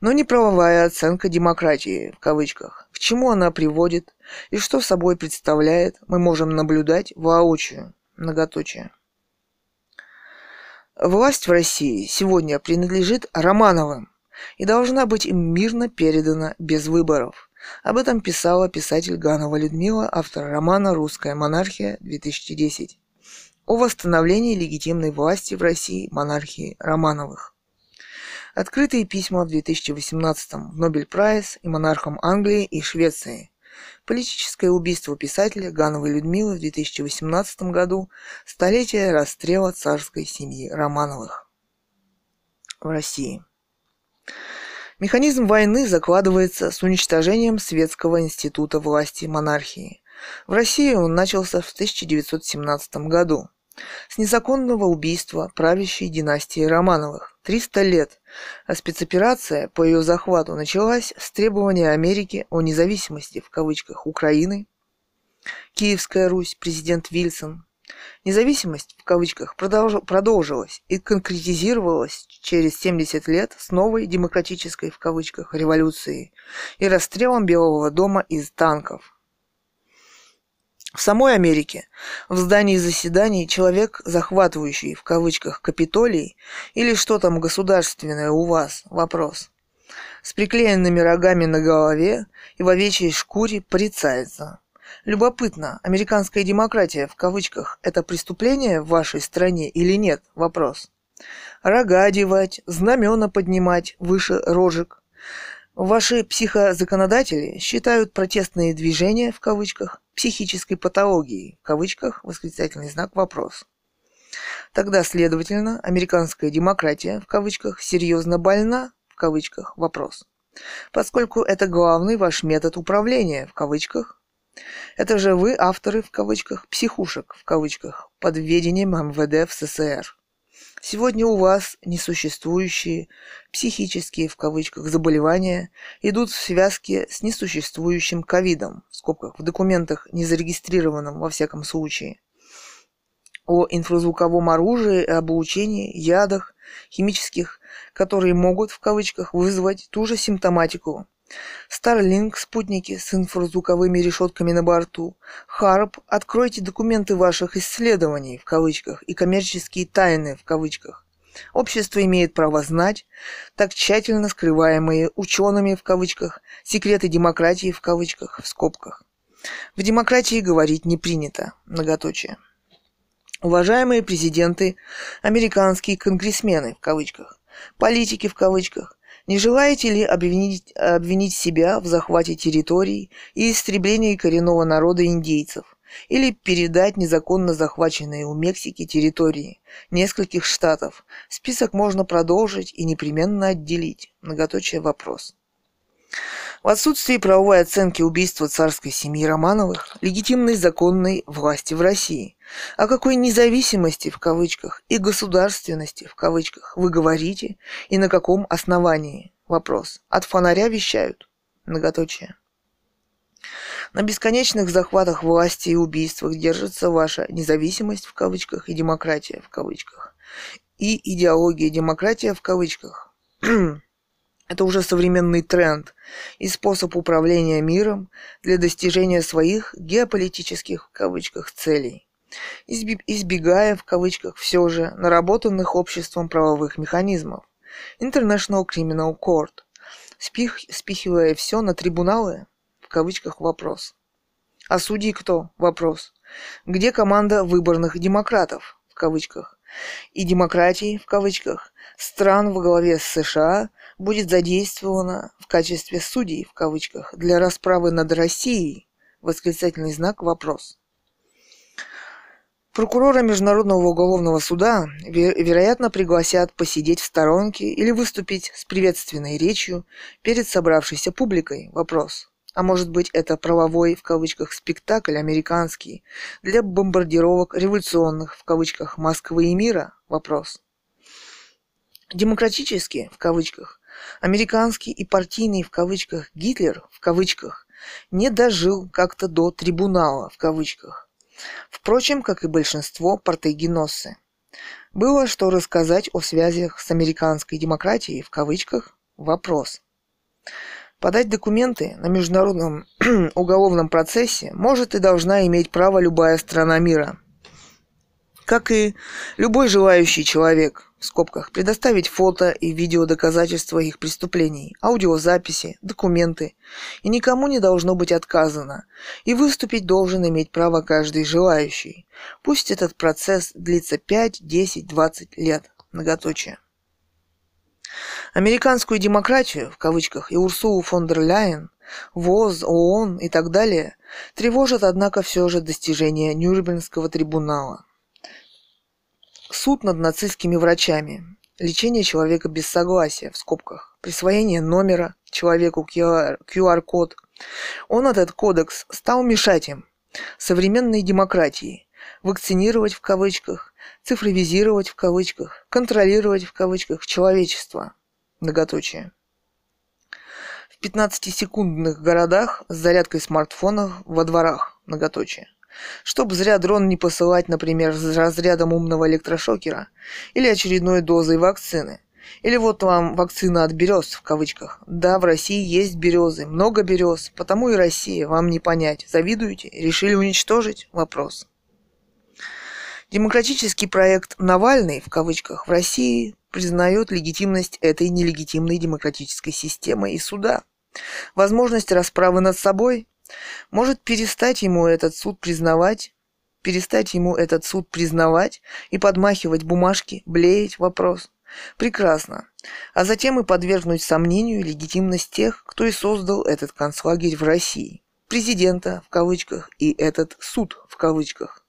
Но 0.00 0.12
не 0.12 0.24
правовая 0.24 0.86
оценка 0.86 1.28
демократии, 1.28 2.12
в 2.16 2.20
кавычках, 2.20 2.88
к 2.92 2.98
чему 2.98 3.30
она 3.30 3.50
приводит 3.50 4.14
и 4.50 4.58
что 4.58 4.80
собой 4.80 5.16
представляет, 5.16 5.96
мы 6.06 6.18
можем 6.18 6.50
наблюдать 6.50 7.12
воочию, 7.16 7.94
многоточие. 8.16 8.90
Власть 11.00 11.46
в 11.46 11.50
России 11.52 12.06
сегодня 12.06 12.58
принадлежит 12.58 13.26
Романовым 13.32 14.10
и 14.56 14.64
должна 14.64 15.06
быть 15.06 15.26
им 15.26 15.52
мирно 15.52 15.88
передана 15.88 16.54
без 16.58 16.88
выборов. 16.88 17.47
Об 17.82 17.96
этом 17.96 18.20
писала 18.20 18.68
писатель 18.68 19.16
Ганова 19.16 19.56
Людмила, 19.56 20.08
автор 20.10 20.50
романа 20.50 20.94
«Русская 20.94 21.34
монархия-2010» 21.34 22.98
о 23.66 23.76
восстановлении 23.76 24.56
легитимной 24.56 25.10
власти 25.10 25.54
в 25.54 25.62
России 25.62 26.08
монархии 26.10 26.76
Романовых. 26.78 27.54
Открытые 28.54 29.04
письма 29.04 29.44
в 29.44 29.48
2018 29.48 30.54
в 30.54 30.78
Нобель 30.78 31.06
Прайс 31.06 31.58
и 31.62 31.68
монархам 31.68 32.18
Англии 32.22 32.64
и 32.64 32.80
Швеции. 32.80 33.50
Политическое 34.06 34.70
убийство 34.70 35.16
писателя 35.16 35.70
Гановой 35.70 36.14
Людмилы 36.14 36.56
в 36.56 36.60
2018 36.60 37.62
году. 37.64 38.10
Столетие 38.46 39.12
расстрела 39.12 39.72
царской 39.72 40.24
семьи 40.24 40.70
Романовых. 40.70 41.48
В 42.80 42.88
России. 42.88 43.44
Механизм 45.00 45.46
войны 45.46 45.86
закладывается 45.86 46.72
с 46.72 46.82
уничтожением 46.82 47.60
Светского 47.60 48.20
института 48.20 48.80
власти 48.80 49.26
монархии. 49.26 50.02
В 50.48 50.54
России 50.54 50.92
он 50.94 51.14
начался 51.14 51.60
в 51.60 51.70
1917 51.70 52.96
году 53.06 53.48
с 54.08 54.18
незаконного 54.18 54.86
убийства 54.86 55.52
правящей 55.54 56.08
династии 56.08 56.64
Романовых. 56.64 57.38
300 57.44 57.82
лет, 57.82 58.20
а 58.66 58.74
спецоперация 58.74 59.68
по 59.68 59.84
ее 59.84 60.02
захвату 60.02 60.56
началась 60.56 61.14
с 61.16 61.30
требования 61.30 61.90
Америки 61.90 62.48
о 62.50 62.60
независимости 62.60 63.40
в 63.40 63.50
кавычках 63.50 64.04
Украины, 64.04 64.66
Киевская 65.74 66.28
Русь, 66.28 66.56
президент 66.58 67.12
Вильсон. 67.12 67.67
Независимость 68.24 68.96
в 68.98 69.04
кавычках 69.04 69.56
продолжилась 69.56 70.82
и 70.88 70.98
конкретизировалась 70.98 72.26
через 72.28 72.78
70 72.78 73.28
лет 73.28 73.54
с 73.58 73.70
новой 73.70 74.06
демократической 74.06 74.90
в 74.90 74.98
кавычках 74.98 75.54
революцией 75.54 76.32
и 76.78 76.88
расстрелом 76.88 77.46
Белого 77.46 77.90
дома 77.90 78.24
из 78.28 78.50
танков– 78.50 79.14
в 80.94 81.02
самой 81.02 81.34
Америке, 81.34 81.86
в 82.30 82.36
здании 82.36 82.78
заседаний, 82.78 83.46
человек, 83.46 84.00
захватывающий, 84.04 84.94
в 84.94 85.02
кавычках, 85.02 85.60
Капитолий, 85.60 86.36
или 86.72 86.94
что 86.94 87.18
там 87.18 87.40
государственное 87.40 88.30
у 88.30 88.46
вас, 88.46 88.82
вопрос, 88.86 89.50
с 90.22 90.32
приклеенными 90.32 90.98
рогами 90.98 91.44
на 91.44 91.60
голове 91.60 92.26
и 92.56 92.62
в 92.62 92.68
овечьей 92.68 93.12
шкуре 93.12 93.60
порицается. 93.60 94.60
Любопытно, 95.04 95.80
американская 95.82 96.44
демократия, 96.44 97.06
в 97.06 97.14
кавычках, 97.14 97.78
это 97.82 98.02
преступление 98.02 98.80
в 98.80 98.88
вашей 98.88 99.20
стране 99.20 99.68
или 99.68 99.94
нет? 99.94 100.22
Вопрос. 100.34 100.90
Рога 101.62 102.04
одевать, 102.04 102.60
знамена 102.66 103.28
поднимать 103.28 103.96
выше 103.98 104.40
рожек, 104.46 105.02
Ваши 105.78 106.24
психозаконодатели 106.24 107.58
считают 107.60 108.12
протестные 108.12 108.74
движения, 108.74 109.30
в 109.30 109.38
кавычках, 109.38 110.02
психической 110.16 110.76
патологией, 110.76 111.56
в 111.62 111.64
кавычках, 111.64 112.24
восклицательный 112.24 112.90
знак 112.90 113.14
вопрос. 113.14 113.64
Тогда, 114.72 115.04
следовательно, 115.04 115.78
американская 115.78 116.50
демократия, 116.50 117.20
в 117.20 117.26
кавычках, 117.26 117.80
серьезно 117.80 118.38
больна, 118.38 118.90
в 119.06 119.14
кавычках, 119.14 119.78
вопрос. 119.78 120.24
Поскольку 120.90 121.42
это 121.42 121.68
главный 121.68 122.16
ваш 122.16 122.42
метод 122.42 122.76
управления, 122.76 123.46
в 123.46 123.54
кавычках, 123.54 124.20
это 124.96 125.18
же 125.18 125.34
вы 125.34 125.54
авторы, 125.56 126.02
в 126.02 126.10
кавычках, 126.10 126.68
психушек, 126.68 127.34
в 127.34 127.44
кавычках, 127.44 128.10
под 128.18 128.36
введением 128.36 128.90
МВД 128.90 129.50
в 129.50 129.54
СССР. 129.54 130.16
Сегодня 130.80 131.26
у 131.26 131.36
вас 131.36 131.76
несуществующие 131.84 133.08
психические 133.52 134.28
в 134.28 134.36
кавычках 134.36 134.86
заболевания 134.86 135.70
идут 136.02 136.30
в 136.30 136.36
связке 136.36 137.06
с 137.10 137.22
несуществующим 137.22 138.22
ковидом, 138.22 138.84
в 138.90 138.96
скобках, 138.96 139.38
в 139.38 139.42
документах, 139.42 140.06
не 140.12 140.24
зарегистрированном 140.24 141.18
во 141.18 141.30
всяком 141.30 141.64
случае, 141.64 142.20
о 143.46 143.66
инфразвуковом 143.68 144.50
оружии, 144.50 145.04
об 145.04 145.30
улучшении, 145.30 145.96
ядах, 145.96 146.54
химических, 146.90 147.60
которые 147.92 148.34
могут 148.34 148.70
в 148.70 148.78
кавычках 148.78 149.34
вызвать 149.34 149.88
ту 149.90 150.06
же 150.06 150.16
симптоматику 150.16 151.06
Starlink 151.70 152.36
спутники 152.36 152.96
с 152.96 153.12
инфразвуковыми 153.14 153.98
решетками 153.98 154.52
на 154.52 154.62
борту. 154.62 155.16
Харп, 155.46 155.98
откройте 156.06 156.62
документы 156.62 157.16
ваших 157.16 157.56
исследований 157.56 158.38
в 158.38 158.44
кавычках 158.44 159.02
и 159.02 159.14
коммерческие 159.14 159.86
тайны 159.86 160.36
в 160.36 160.44
кавычках. 160.44 161.04
Общество 161.52 162.02
имеет 162.04 162.34
право 162.34 162.62
знать, 162.62 163.06
так 163.54 163.72
тщательно 163.72 164.28
скрываемые 164.28 165.10
учеными 165.14 165.74
в 165.74 165.82
кавычках, 165.82 166.40
секреты 166.64 167.08
демократии 167.08 167.70
в 167.70 167.80
кавычках, 167.80 168.40
в 168.42 168.46
скобках. 168.46 169.02
В 169.76 169.82
демократии 169.82 170.40
говорить 170.40 170.84
не 170.84 170.96
принято. 170.96 171.52
Многоточие. 171.66 172.38
Уважаемые 173.40 174.02
президенты, 174.02 174.76
американские 175.22 175.96
конгрессмены 175.96 176.74
в 176.74 176.80
кавычках, 176.80 177.38
политики 177.76 178.26
в 178.26 178.34
кавычках, 178.34 178.97
не 179.28 179.38
желаете 179.38 179.92
ли 179.92 180.02
обвинить, 180.02 180.72
обвинить 180.74 181.34
себя 181.34 181.80
в 181.80 181.86
захвате 181.86 182.34
территорий 182.34 183.10
и 183.34 183.52
истреблении 183.52 184.16
коренного 184.16 184.64
народа 184.64 185.04
индейцев? 185.04 185.76
Или 186.08 186.32
передать 186.32 186.96
незаконно 186.96 187.54
захваченные 187.54 188.26
у 188.26 188.34
Мексики 188.34 188.86
территории 188.86 189.60
нескольких 189.90 190.44
штатов? 190.44 191.04
Список 191.28 191.74
можно 191.74 192.04
продолжить 192.04 192.72
и 192.72 192.84
непременно 192.84 193.48
отделить. 193.48 194.12
Многоточие 194.22 194.80
вопрос. 194.80 195.34
В 196.62 196.68
отсутствии 196.68 197.18
правовой 197.18 197.60
оценки 197.60 198.02
убийства 198.02 198.48
царской 198.48 198.90
семьи 198.90 199.24
Романовых, 199.24 199.96
легитимной 200.00 200.54
законной 200.54 201.22
власти 201.26 201.74
в 201.74 201.80
России, 201.80 202.36
о 202.76 202.88
какой 202.88 203.16
независимости 203.16 204.10
в 204.10 204.18
кавычках 204.18 204.82
и 204.88 204.98
государственности 204.98 206.06
в 206.06 206.14
кавычках 206.14 206.76
вы 206.76 206.90
говорите 206.90 207.58
и 207.88 207.98
на 207.98 208.08
каком 208.08 208.46
основании? 208.50 209.32
Вопрос. 209.46 210.02
От 210.08 210.24
фонаря 210.24 210.68
вещают? 210.68 211.28
Многоточие. 211.64 212.36
На 213.92 214.02
бесконечных 214.02 214.68
захватах 214.68 215.22
власти 215.22 215.70
и 215.70 215.76
убийствах 215.76 216.36
держится 216.36 216.90
ваша 216.90 217.26
независимость 217.28 218.06
в 218.06 218.14
кавычках 218.14 218.68
и 218.68 218.74
демократия 218.74 219.40
в 219.40 219.48
кавычках. 219.48 220.14
И 220.76 221.00
идеология 221.14 221.70
демократия 221.70 222.34
в 222.34 222.42
кавычках. 222.42 223.14
Это 224.48 224.64
уже 224.64 224.82
современный 224.82 225.42
тренд 225.42 225.94
и 226.38 226.48
способ 226.48 226.96
управления 226.96 227.60
миром 227.60 228.10
для 228.42 228.56
достижения 228.56 229.20
своих 229.20 229.74
геополитических 229.76 230.86
в 230.86 230.90
кавычках 230.90 231.50
целей, 231.52 232.08
избегая 232.66 233.76
в 233.76 233.84
кавычках 233.84 234.36
все 234.36 234.66
же 234.68 234.90
наработанных 234.96 235.74
обществом 235.76 236.30
правовых 236.30 236.78
механизмов. 236.78 237.44
International 238.00 238.64
Criminal 238.66 239.14
Court, 239.18 239.64
спих, 240.18 240.58
спихивая 240.70 241.34
все 241.34 241.60
на 241.60 241.74
трибуналы, 241.74 242.46
в 242.80 242.88
кавычках 242.88 243.40
вопрос. 243.40 243.94
А 244.68 244.78
судьи 244.78 245.12
кто? 245.12 245.50
Вопрос. 245.58 246.14
Где 246.64 246.90
команда 246.90 247.44
выборных 247.44 247.98
демократов? 247.98 248.80
В 248.88 248.94
кавычках. 248.94 249.58
И 250.12 250.24
демократии, 250.24 250.96
в 250.96 251.04
кавычках, 251.04 251.72
стран 251.96 252.52
во 252.52 252.60
главе 252.60 252.98
с 252.98 253.02
США, 253.02 253.70
будет 253.98 254.30
задействована 254.30 255.32
в 255.38 255.46
качестве 255.46 256.00
судей, 256.00 256.44
в 256.44 256.52
кавычках, 256.52 257.14
для 257.16 257.38
расправы 257.38 257.90
над 257.90 258.12
Россией, 258.12 258.88
восклицательный 259.20 259.92
знак 259.92 260.22
вопрос. 260.22 260.78
Прокурора 262.72 263.22
Международного 263.22 263.88
уголовного 263.88 264.38
суда, 264.38 264.86
вероятно, 265.04 265.90
пригласят 265.90 266.52
посидеть 266.52 267.00
в 267.00 267.04
сторонке 267.04 267.64
или 267.64 267.90
выступить 267.90 268.52
с 268.54 268.64
приветственной 268.64 269.36
речью 269.36 269.84
перед 270.22 270.46
собравшейся 270.46 271.10
публикой. 271.10 271.70
Вопрос. 271.72 272.30
А 272.54 272.62
может 272.62 272.90
быть, 272.90 273.10
это 273.12 273.36
правовой, 273.36 273.96
в 273.96 274.02
кавычках, 274.02 274.52
спектакль 274.52 275.16
американский 275.16 276.04
для 276.42 276.62
бомбардировок 276.62 277.56
революционных, 277.56 278.36
в 278.36 278.44
кавычках, 278.44 278.96
Москвы 278.96 279.46
и 279.46 279.54
мира? 279.56 279.94
Вопрос. 280.08 280.62
Демократический, 282.12 283.10
в 283.12 283.18
кавычках, 283.18 283.80
американский 284.22 284.92
и 284.92 285.04
партийный, 285.04 285.62
в 285.62 285.70
кавычках, 285.70 286.30
Гитлер, 286.34 286.82
в 286.90 287.00
кавычках, 287.00 287.66
не 288.10 288.30
дожил 288.30 288.88
как-то 288.88 289.28
до 289.28 289.50
трибунала, 289.50 290.30
в 290.30 290.38
кавычках. 290.38 291.10
Впрочем, 291.70 292.22
как 292.22 292.44
и 292.44 292.48
большинство 292.48 293.18
партейгеноссы. 293.18 294.16
Было 294.94 295.26
что 295.26 295.50
рассказать 295.50 296.08
о 296.14 296.20
связях 296.20 296.80
с 296.80 296.90
американской 296.90 297.58
демократией, 297.58 298.22
в 298.22 298.30
кавычках, 298.30 298.96
вопрос. 299.18 299.82
Подать 301.00 301.28
документы 301.28 301.94
на 301.98 302.06
международном 302.06 302.86
уголовном 303.34 303.90
процессе 303.90 304.50
может 304.54 304.94
и 304.94 304.98
должна 304.98 305.46
иметь 305.46 305.70
право 305.70 305.98
любая 305.98 306.38
страна 306.38 306.78
мира. 306.78 307.18
Как 308.48 308.70
и 308.70 308.94
любой 309.36 309.68
желающий 309.68 310.24
человек, 310.24 310.90
в 310.98 311.04
скобках, 311.04 311.52
предоставить 311.52 312.08
фото 312.08 312.48
и 312.48 312.72
видео 312.72 313.04
доказательства 313.04 313.78
их 313.78 313.98
преступлений, 313.98 314.74
аудиозаписи, 314.80 315.76
документы, 315.82 316.54
и 317.02 317.10
никому 317.10 317.46
не 317.46 317.60
должно 317.60 317.94
быть 317.94 318.10
отказано, 318.10 318.86
и 319.26 319.34
выступить 319.34 319.84
должен 319.84 320.26
иметь 320.26 320.50
право 320.50 320.80
каждый 320.80 321.26
желающий. 321.26 322.06
Пусть 322.42 322.70
этот 322.70 322.96
процесс 322.96 323.52
длится 323.54 323.98
5, 323.98 324.38
10, 324.40 324.86
20 324.86 325.36
лет. 325.36 325.70
Многоточие. 325.92 326.58
Американскую 328.32 328.98
демократию, 328.98 329.70
в 329.70 329.76
кавычках, 329.76 330.32
и 330.32 330.38
Урсулу 330.38 330.80
фон 330.80 331.06
дер 331.06 331.20
Ляйен, 331.20 331.68
ВОЗ, 332.14 332.62
ООН 332.64 333.18
и 333.18 333.28
так 333.28 333.50
далее, 333.50 333.96
тревожат, 334.34 334.84
однако, 334.84 335.20
все 335.20 335.46
же 335.50 335.60
достижения 335.60 336.32
Нюрнбергского 336.32 337.10
трибунала. 337.10 337.84
Суд 339.50 339.82
над 339.82 339.96
нацистскими 339.96 340.56
врачами. 340.56 341.24
Лечение 341.58 342.02
человека 342.02 342.50
без 342.50 342.66
согласия, 342.66 343.30
в 343.30 343.36
скобках. 343.38 343.96
Присвоение 344.02 344.60
номера 344.60 345.14
человеку 345.24 345.88
QR-код. 345.90 347.16
Он, 347.88 348.06
этот 348.06 348.32
кодекс, 348.32 348.84
стал 348.90 349.22
мешать 349.22 349.70
им, 349.70 349.86
современной 350.36 351.00
демократии, 351.00 351.88
вакцинировать 352.22 352.92
в 352.92 353.00
кавычках, 353.00 353.72
цифровизировать 354.02 354.90
в 354.90 354.94
кавычках, 354.94 355.66
контролировать 355.70 356.44
в 356.44 356.52
кавычках 356.52 357.06
человечество. 357.06 357.94
Многоточие. 358.40 359.12
В 360.68 360.84
15-секундных 360.84 362.02
городах 362.02 362.64
с 362.68 362.76
зарядкой 362.76 363.22
смартфонов 363.22 363.92
во 364.04 364.24
дворах. 364.24 364.78
Многоточие. 364.84 365.48
Чтобы 366.02 366.34
зря 366.34 366.58
дрон 366.58 366.88
не 366.88 366.96
посылать, 366.96 367.48
например, 367.48 367.94
с 367.94 368.16
разрядом 368.16 368.72
умного 368.72 369.08
электрошокера 369.08 369.88
или 370.34 370.48
очередной 370.48 371.00
дозой 371.00 371.38
вакцины. 371.38 372.00
Или 372.42 372.56
вот 372.56 372.82
вам 372.82 373.14
вакцина 373.16 373.64
от 373.64 373.72
берез, 373.72 374.12
в 374.12 374.22
кавычках. 374.22 374.80
Да, 374.86 375.18
в 375.18 375.24
России 375.24 375.64
есть 375.64 375.96
березы, 375.96 376.46
много 376.46 376.82
берез, 376.82 377.32
потому 377.34 377.70
и 377.70 377.76
Россия, 377.76 378.28
вам 378.28 378.48
не 378.48 378.60
понять. 378.60 379.06
Завидуете? 379.08 379.70
Решили 379.70 380.14
уничтожить? 380.14 380.88
Вопрос. 380.92 381.48
Демократический 383.10 383.86
проект 383.86 384.38
«Навальный» 384.38 385.00
в 385.00 385.08
кавычках 385.08 385.66
в 385.66 385.70
России 385.70 386.34
признает 386.50 387.10
легитимность 387.10 387.78
этой 387.80 388.10
нелегитимной 388.10 388.76
демократической 388.76 389.50
системы 389.50 390.12
и 390.12 390.18
суда. 390.18 390.62
Возможность 391.34 391.90
расправы 391.90 392.40
над 392.40 392.58
собой 392.58 393.06
может 393.70 394.00
перестать 394.00 394.62
ему 394.62 394.86
этот 394.86 395.14
суд 395.14 395.40
признавать, 395.40 396.14
перестать 396.62 397.14
ему 397.14 397.36
этот 397.36 397.64
суд 397.64 397.88
признавать 397.90 398.62
и 398.90 398.98
подмахивать 398.98 399.64
бумажки, 399.64 400.22
блеять 400.26 400.78
вопрос. 400.78 401.30
Прекрасно. 401.76 402.48
А 402.94 403.04
затем 403.04 403.40
и 403.40 403.44
подвергнуть 403.44 404.02
сомнению 404.02 404.64
легитимность 404.64 405.30
тех, 405.30 405.64
кто 405.64 405.84
и 405.84 405.92
создал 405.92 406.42
этот 406.42 406.72
концлагерь 406.72 407.36
в 407.36 407.42
России. 407.42 408.02
Президента, 408.28 409.02
в 409.06 409.08
кавычках, 409.08 409.70
и 409.78 409.92
этот 409.92 410.36
суд, 410.40 410.76
в 410.88 410.96
кавычках. 410.96 411.64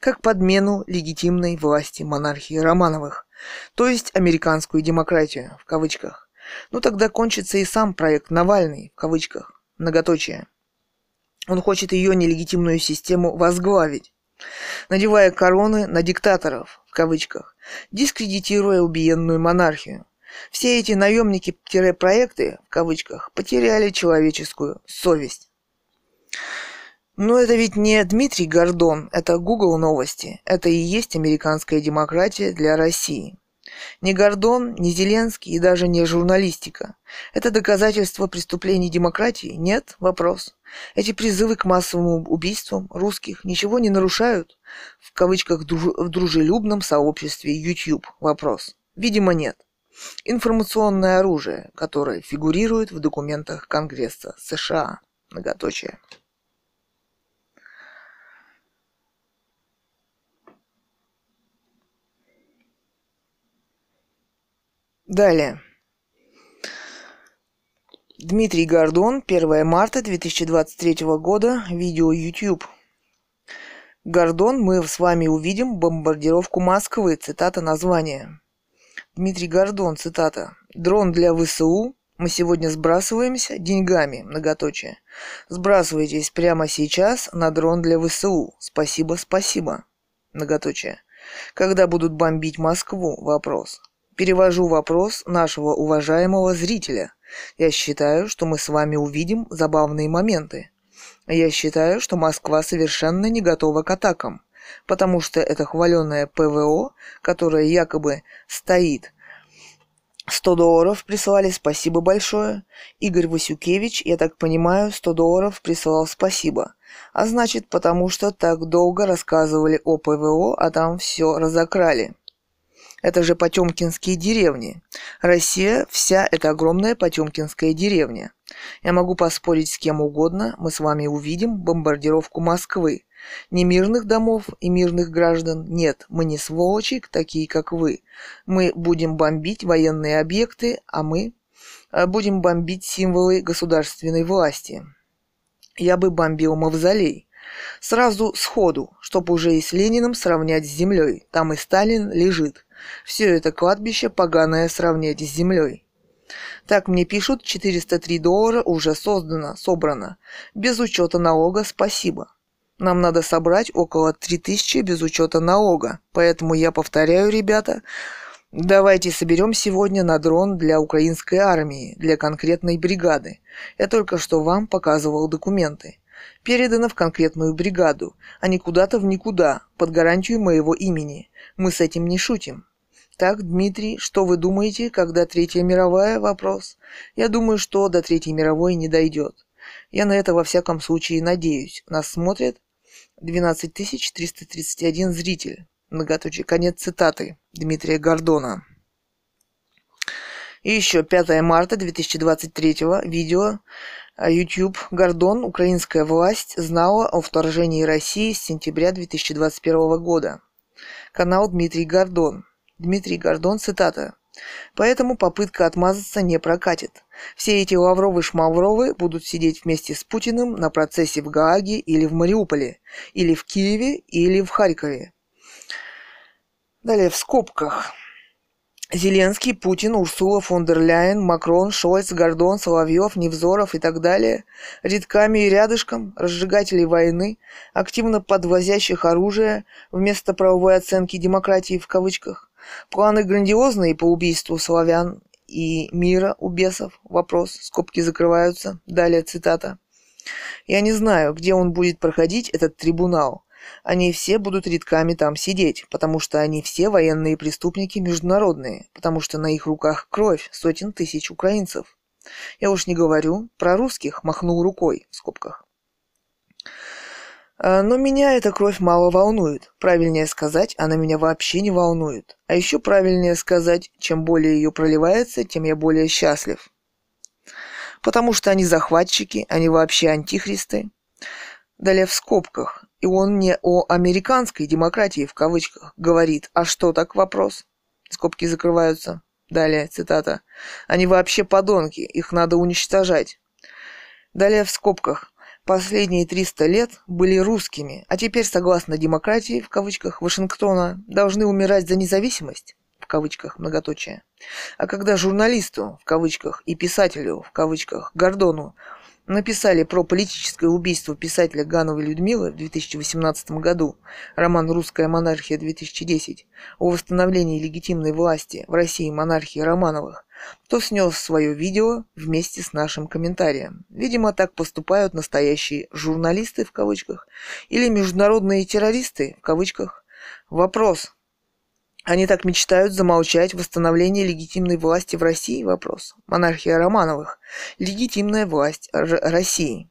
Как 0.00 0.22
подмену 0.22 0.84
легитимной 0.86 1.56
власти 1.56 2.02
монархии 2.02 2.56
Романовых, 2.56 3.26
то 3.74 3.88
есть 3.88 4.10
американскую 4.14 4.82
демократию, 4.82 5.56
в 5.60 5.64
кавычках. 5.64 6.30
Ну 6.70 6.80
тогда 6.80 7.08
кончится 7.08 7.58
и 7.58 7.64
сам 7.64 7.92
проект 7.94 8.30
Навальный, 8.30 8.92
в 8.94 8.98
кавычках, 8.98 9.62
многоточие. 9.76 10.46
Он 11.46 11.62
хочет 11.62 11.92
ее 11.92 12.14
нелегитимную 12.14 12.78
систему 12.78 13.36
возглавить, 13.36 14.12
надевая 14.88 15.30
короны 15.30 15.86
на 15.86 16.02
диктаторов, 16.02 16.82
в 16.86 16.90
кавычках, 16.92 17.56
дискредитируя 17.90 18.80
убиенную 18.82 19.40
монархию. 19.40 20.04
Все 20.50 20.78
эти 20.78 20.92
наемники-проекты, 20.92 22.58
в 22.66 22.68
кавычках, 22.68 23.32
потеряли 23.32 23.90
человеческую 23.90 24.80
совесть. 24.86 25.48
Но 27.16 27.38
это 27.38 27.56
ведь 27.56 27.74
не 27.74 28.04
Дмитрий 28.04 28.46
Гордон, 28.46 29.08
это 29.10 29.38
Google 29.38 29.76
новости. 29.78 30.40
Это 30.44 30.68
и 30.68 30.76
есть 30.76 31.16
американская 31.16 31.80
демократия 31.80 32.52
для 32.52 32.76
России. 32.76 33.36
Ни 34.00 34.12
Гордон, 34.12 34.74
ни 34.76 34.90
Зеленский 34.90 35.52
и 35.52 35.58
даже 35.58 35.88
не 35.88 36.04
журналистика. 36.04 36.94
Это 37.34 37.50
доказательство 37.50 38.28
преступлений 38.28 38.88
демократии? 38.88 39.54
Нет? 39.56 39.96
Вопрос. 39.98 40.54
Эти 40.94 41.12
призывы 41.12 41.56
к 41.56 41.64
массовым 41.64 42.28
убийствам 42.28 42.88
русских 42.90 43.44
ничего 43.44 43.78
не 43.78 43.90
нарушают? 43.90 44.58
В 45.00 45.12
кавычках 45.12 45.62
в 45.62 46.08
дружелюбном 46.08 46.82
сообществе 46.82 47.54
YouTube? 47.56 48.06
Вопрос. 48.20 48.76
Видимо, 48.96 49.32
нет. 49.32 49.56
Информационное 50.24 51.18
оружие, 51.18 51.70
которое 51.74 52.20
фигурирует 52.20 52.92
в 52.92 53.00
документах 53.00 53.68
Конгресса 53.68 54.34
США. 54.38 55.00
Многоточие. 55.30 55.98
Далее. 65.06 65.60
Дмитрий 68.20 68.66
Гордон, 68.66 69.22
1 69.24 69.64
марта 69.64 70.02
2023 70.02 71.06
года, 71.18 71.62
видео 71.70 72.10
YouTube. 72.10 72.64
Гордон, 74.02 74.60
мы 74.60 74.84
с 74.84 74.98
вами 74.98 75.28
увидим 75.28 75.76
бомбардировку 75.76 76.58
Москвы, 76.58 77.14
цитата 77.14 77.60
названия. 77.60 78.40
Дмитрий 79.14 79.46
Гордон, 79.46 79.96
цитата. 79.96 80.56
Дрон 80.74 81.12
для 81.12 81.32
ВСУ. 81.32 81.94
Мы 82.16 82.28
сегодня 82.28 82.70
сбрасываемся 82.70 83.56
деньгами, 83.56 84.22
многоточие. 84.22 84.98
Сбрасывайтесь 85.48 86.30
прямо 86.30 86.66
сейчас 86.66 87.30
на 87.32 87.52
дрон 87.52 87.82
для 87.82 88.00
ВСУ. 88.00 88.56
Спасибо, 88.58 89.14
спасибо. 89.14 89.84
Многоточие. 90.32 90.98
Когда 91.54 91.86
будут 91.86 92.14
бомбить 92.14 92.58
Москву? 92.58 93.16
Вопрос. 93.22 93.80
Перевожу 94.18 94.66
вопрос 94.66 95.22
нашего 95.26 95.74
уважаемого 95.74 96.52
зрителя. 96.52 97.12
Я 97.56 97.70
считаю, 97.70 98.26
что 98.26 98.46
мы 98.46 98.58
с 98.58 98.68
вами 98.68 98.96
увидим 98.96 99.46
забавные 99.48 100.08
моменты. 100.08 100.70
Я 101.28 101.52
считаю, 101.52 102.00
что 102.00 102.16
Москва 102.16 102.64
совершенно 102.64 103.26
не 103.26 103.40
готова 103.40 103.84
к 103.84 103.90
атакам, 103.92 104.42
потому 104.88 105.20
что 105.20 105.38
это 105.38 105.64
хваленное 105.64 106.26
ПВО, 106.26 106.94
которое 107.22 107.66
якобы 107.66 108.24
стоит 108.48 109.12
100 110.26 110.56
долларов 110.56 111.04
прислали, 111.04 111.50
спасибо 111.50 112.00
большое. 112.00 112.64
Игорь 112.98 113.28
Васюкевич, 113.28 114.02
я 114.04 114.16
так 114.16 114.36
понимаю, 114.36 114.90
100 114.90 115.12
долларов 115.12 115.62
присылал 115.62 116.08
спасибо. 116.08 116.74
А 117.12 117.24
значит, 117.24 117.68
потому 117.68 118.08
что 118.08 118.32
так 118.32 118.68
долго 118.68 119.06
рассказывали 119.06 119.80
о 119.84 119.96
ПВО, 119.96 120.56
а 120.56 120.72
там 120.72 120.98
все 120.98 121.38
разокрали. 121.38 122.16
Это 123.00 123.22
же 123.22 123.36
Потемкинские 123.36 124.16
деревни. 124.16 124.82
Россия 125.20 125.86
вся 125.88 126.28
это 126.30 126.50
огромная 126.50 126.96
Потемкинская 126.96 127.72
деревня. 127.72 128.32
Я 128.82 128.92
могу 128.92 129.14
поспорить 129.14 129.70
с 129.70 129.78
кем 129.78 130.00
угодно, 130.00 130.54
мы 130.58 130.70
с 130.70 130.80
вами 130.80 131.06
увидим 131.06 131.58
бомбардировку 131.58 132.40
Москвы. 132.40 133.04
Ни 133.50 133.64
мирных 133.64 134.06
домов 134.06 134.48
и 134.60 134.68
мирных 134.68 135.10
граждан 135.10 135.64
нет, 135.68 136.06
мы 136.08 136.24
не 136.24 136.38
сволочи, 136.38 137.02
такие 137.10 137.46
как 137.46 137.72
вы. 137.72 138.02
Мы 138.46 138.72
будем 138.74 139.16
бомбить 139.16 139.64
военные 139.64 140.20
объекты, 140.20 140.80
а 140.86 141.02
мы 141.02 141.34
э, 141.92 142.06
будем 142.06 142.40
бомбить 142.40 142.84
символы 142.84 143.42
государственной 143.42 144.24
власти. 144.24 144.84
Я 145.76 145.96
бы 145.96 146.10
бомбил 146.10 146.56
мавзолей. 146.56 147.28
Сразу 147.80 148.34
сходу, 148.34 148.96
чтобы 149.00 149.32
уже 149.34 149.54
и 149.54 149.60
с 149.60 149.72
Лениным 149.72 150.14
сравнять 150.14 150.66
с 150.66 150.70
землей. 150.70 151.26
Там 151.30 151.52
и 151.52 151.56
Сталин 151.56 152.10
лежит. 152.10 152.66
Все 153.04 153.36
это 153.36 153.52
кладбище 153.52 154.08
поганое 154.08 154.68
сравнять 154.68 155.20
с 155.20 155.34
землей. 155.34 155.84
Так 156.66 156.88
мне 156.88 157.04
пишут, 157.04 157.42
403 157.42 158.18
доллара 158.18 158.62
уже 158.62 158.94
создано, 158.94 159.56
собрано. 159.56 160.18
Без 160.54 160.78
учета 160.78 161.18
налога 161.18 161.64
спасибо. 161.64 162.28
Нам 162.78 163.00
надо 163.00 163.22
собрать 163.22 163.70
около 163.74 164.12
3000 164.12 164.82
без 164.82 165.02
учета 165.02 165.40
налога. 165.40 166.00
Поэтому 166.12 166.54
я 166.54 166.70
повторяю, 166.70 167.30
ребята, 167.30 167.82
давайте 168.52 169.10
соберем 169.10 169.52
сегодня 169.52 170.04
на 170.04 170.18
дрон 170.18 170.58
для 170.58 170.80
украинской 170.80 171.36
армии, 171.36 171.94
для 171.98 172.16
конкретной 172.16 172.78
бригады. 172.78 173.40
Я 173.78 173.88
только 173.88 174.18
что 174.18 174.42
вам 174.42 174.68
показывал 174.68 175.26
документы. 175.28 175.98
Передано 176.44 176.88
в 176.88 176.94
конкретную 176.94 177.54
бригаду, 177.54 178.14
а 178.40 178.48
не 178.48 178.58
куда-то 178.58 178.98
в 178.98 179.04
никуда, 179.04 179.62
под 179.76 179.90
гарантию 179.90 180.40
моего 180.40 180.74
имени. 180.74 181.30
Мы 181.56 181.72
с 181.72 181.80
этим 181.80 182.06
не 182.06 182.18
шутим. 182.18 182.64
Так, 183.18 183.42
Дмитрий, 183.42 183.98
что 183.98 184.24
вы 184.24 184.36
думаете, 184.36 184.90
когда 184.90 185.26
Третья 185.26 185.64
мировая? 185.64 186.20
Вопрос. 186.20 186.78
Я 187.16 187.26
думаю, 187.26 187.58
что 187.58 187.88
до 187.88 188.00
Третьей 188.00 188.32
мировой 188.32 188.76
не 188.76 188.86
дойдет. 188.86 189.44
Я 189.90 190.06
на 190.06 190.12
это 190.12 190.34
во 190.34 190.44
всяком 190.44 190.80
случае 190.80 191.20
надеюсь. 191.20 191.82
Нас 191.88 192.06
смотрит 192.06 192.60
12 193.20 193.74
331 193.74 195.12
зритель. 195.12 195.66
Многоточие. 195.90 196.44
Конец 196.44 196.80
цитаты 196.80 197.36
Дмитрия 197.52 197.98
Гордона. 197.98 198.64
И 200.62 200.70
еще 200.70 201.02
5 201.02 201.42
марта 201.42 201.76
2023 201.76 202.76
видео 203.02 203.58
а, 204.14 204.30
YouTube 204.30 204.78
Гордон, 204.92 205.42
украинская 205.42 206.04
власть, 206.04 206.54
знала 206.56 207.08
о 207.08 207.20
вторжении 207.20 207.82
России 207.82 208.32
с 208.32 208.42
сентября 208.42 208.92
2021 208.92 210.00
года. 210.04 210.40
Канал 211.12 211.48
Дмитрий 211.48 211.84
Гордон. 211.84 212.44
Дмитрий 212.78 213.18
Гордон, 213.18 213.58
цитата. 213.58 214.14
Поэтому 214.76 215.16
попытка 215.16 215.66
отмазаться 215.66 216.22
не 216.22 216.38
прокатит. 216.38 217.04
Все 217.36 217.60
эти 217.60 217.74
лавровы-шмавровы 217.74 218.94
будут 218.94 219.24
сидеть 219.24 219.64
вместе 219.64 219.94
с 219.94 220.04
Путиным 220.04 220.54
на 220.54 220.70
процессе 220.70 221.20
в 221.22 221.28
Гааге 221.28 221.80
или 221.80 222.06
в 222.06 222.12
Мариуполе, 222.12 222.78
или 223.14 223.34
в 223.34 223.44
Киеве, 223.44 223.96
или 223.96 224.40
в 224.40 224.50
Харькове. 224.50 225.12
Далее 226.84 227.10
в 227.10 227.16
скобках. 227.16 227.92
Зеленский, 228.90 229.54
Путин, 229.54 229.94
Урсула 229.94 230.40
фон 230.40 230.64
дер 230.64 230.80
Ляйен, 230.80 231.20
Макрон, 231.20 231.70
Шольц, 231.70 232.10
Гордон, 232.10 232.58
Соловьев, 232.58 233.16
Невзоров 233.16 233.74
и 233.74 233.78
так 233.78 234.00
далее, 234.00 234.44
редками 234.82 235.40
и 235.40 235.50
рядышком, 235.50 236.14
разжигателей 236.16 236.86
войны, 236.86 237.38
активно 237.74 238.22
подвозящих 238.22 239.04
оружие 239.04 239.66
вместо 239.92 240.32
правовой 240.32 240.76
оценки 240.76 241.18
демократии 241.18 241.78
в 241.78 241.86
кавычках, 241.86 242.47
планы 242.90 243.24
грандиозные 243.24 243.94
по 243.94 244.04
убийству 244.04 244.58
славян 244.58 245.20
и 245.46 245.88
мира 245.94 246.36
у 246.38 246.48
бесов, 246.48 247.00
вопрос, 247.04 247.52
скобки 247.60 248.00
закрываются, 248.00 248.80
далее 248.86 249.22
цитата. 249.22 249.78
Я 250.66 250.80
не 250.80 250.92
знаю, 250.92 251.32
где 251.32 251.54
он 251.54 251.72
будет 251.72 251.98
проходить, 251.98 252.50
этот 252.50 252.76
трибунал, 252.76 253.44
они 253.82 254.12
все 254.12 254.38
будут 254.38 254.66
редками 254.66 255.14
там 255.14 255.36
сидеть, 255.36 255.86
потому 255.90 256.20
что 256.20 256.40
они 256.40 256.62
все 256.62 256.90
военные 256.90 257.36
преступники 257.36 257.98
международные, 257.98 258.86
потому 258.92 259.20
что 259.20 259.38
на 259.38 259.54
их 259.54 259.66
руках 259.66 260.08
кровь 260.10 260.48
сотен 260.52 260.92
тысяч 260.92 261.30
украинцев. 261.30 261.98
Я 262.60 262.70
уж 262.70 262.86
не 262.86 262.94
говорю 262.94 263.48
про 263.56 263.76
русских, 263.76 264.24
махнул 264.24 264.62
рукой 264.62 265.06
в 265.10 265.16
скобках. 265.16 265.67
А, 267.58 267.82
но 267.82 267.96
меня 267.96 268.34
эта 268.34 268.52
кровь 268.52 268.78
мало 268.78 269.10
волнует. 269.10 269.72
Правильнее 269.80 270.26
сказать, 270.26 270.74
она 270.78 270.96
меня 270.96 271.18
вообще 271.18 271.60
не 271.60 271.72
волнует. 271.72 272.38
А 272.46 272.54
еще 272.54 272.78
правильнее 272.78 273.34
сказать, 273.34 273.90
чем 273.98 274.24
более 274.24 274.54
ее 274.54 274.70
проливается, 274.70 275.44
тем 275.44 275.64
я 275.64 275.74
более 275.74 276.06
счастлив. 276.06 276.68
Потому 278.00 278.32
что 278.32 278.50
они 278.52 278.64
захватчики, 278.64 279.44
они 279.48 279.68
вообще 279.68 280.10
антихристы. 280.10 280.90
Далее 281.78 282.06
в 282.06 282.12
скобках. 282.12 282.84
И 283.00 283.06
он 283.06 283.38
не 283.38 283.56
о 283.62 283.84
американской 283.88 284.66
демократии 284.66 285.26
в 285.26 285.34
кавычках 285.34 285.94
говорит. 285.96 286.50
А 286.52 286.64
что 286.64 286.92
так 286.92 287.16
вопрос? 287.16 287.66
Скобки 288.08 288.44
закрываются. 288.46 289.22
Далее 289.50 289.88
цитата. 289.88 290.42
Они 290.86 291.06
вообще 291.06 291.42
подонки, 291.42 292.00
их 292.00 292.32
надо 292.32 292.56
уничтожать. 292.56 293.40
Далее 294.32 294.62
в 294.62 294.70
скобках. 294.70 295.32
Последние 295.68 296.26
300 296.26 296.64
лет 296.64 296.90
были 297.06 297.36
русскими, 297.36 298.06
а 298.08 298.16
теперь, 298.16 298.46
согласно 298.46 298.96
демократии, 298.96 299.60
в 299.60 299.68
кавычках, 299.68 300.22
Вашингтона, 300.22 300.98
должны 301.06 301.44
умирать 301.44 301.86
за 301.86 301.94
независимость, 301.94 302.74
в 302.98 303.06
кавычках, 303.06 303.58
многоточие. 303.58 304.22
А 304.78 304.86
когда 304.86 305.18
журналисту, 305.18 305.98
в 306.00 306.06
кавычках, 306.06 306.62
и 306.64 306.74
писателю, 306.74 307.42
в 307.42 307.52
кавычках, 307.52 308.12
Гордону 308.14 308.76
написали 309.28 309.84
про 309.84 310.04
политическое 310.04 310.68
убийство 310.68 311.14
писателя 311.14 311.64
Гановой 311.64 312.04
Людмилы 312.04 312.50
в 312.50 312.56
2018 312.56 313.52
году, 313.52 313.96
роман 314.34 314.70
«Русская 314.70 315.06
монархия-2010», 315.06 316.38
о 316.78 316.90
восстановлении 316.90 317.62
легитимной 317.62 318.12
власти 318.12 318.64
в 318.66 318.72
России 318.72 319.10
монархии 319.10 319.60
Романовых, 319.60 320.24
то 320.68 320.80
снес 320.80 321.16
свое 321.16 321.54
видео 321.54 322.04
вместе 322.16 322.62
с 322.62 322.72
нашим 322.72 323.06
комментарием. 323.06 323.84
Видимо, 323.90 324.32
так 324.32 324.54
поступают 324.54 325.14
настоящие 325.14 325.88
«журналисты» 325.92 326.64
в 326.64 326.72
кавычках 326.72 327.28
или 327.68 327.88
международные 327.88 328.64
террористы 328.64 329.36
в 329.38 329.42
кавычках. 329.42 330.04
Вопрос, 330.50 331.14
они 332.08 332.26
так 332.26 332.46
мечтают 332.46 332.94
замолчать 332.94 333.52
восстановление 333.52 334.26
легитимной 334.26 334.78
власти 334.78 335.14
в 335.16 335.22
России? 335.22 335.62
Вопрос. 335.62 336.14
Монархия 336.26 336.78
Романовых. 336.78 337.38
Легитимная 337.78 338.46
власть 338.46 338.88
Р- 338.94 339.20
России. 339.20 339.90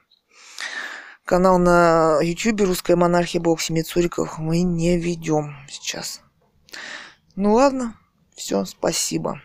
Канал 1.28 1.58
на 1.58 2.20
YouTube 2.22 2.62
«Русская 2.62 2.96
монархия» 2.96 3.38
Бог 3.38 3.60
Семи 3.60 3.82
Цуриков 3.82 4.38
мы 4.38 4.62
не 4.62 4.96
ведем 4.96 5.56
сейчас. 5.68 6.22
Ну 7.36 7.52
ладно, 7.52 7.94
все, 8.34 8.64
спасибо. 8.64 9.42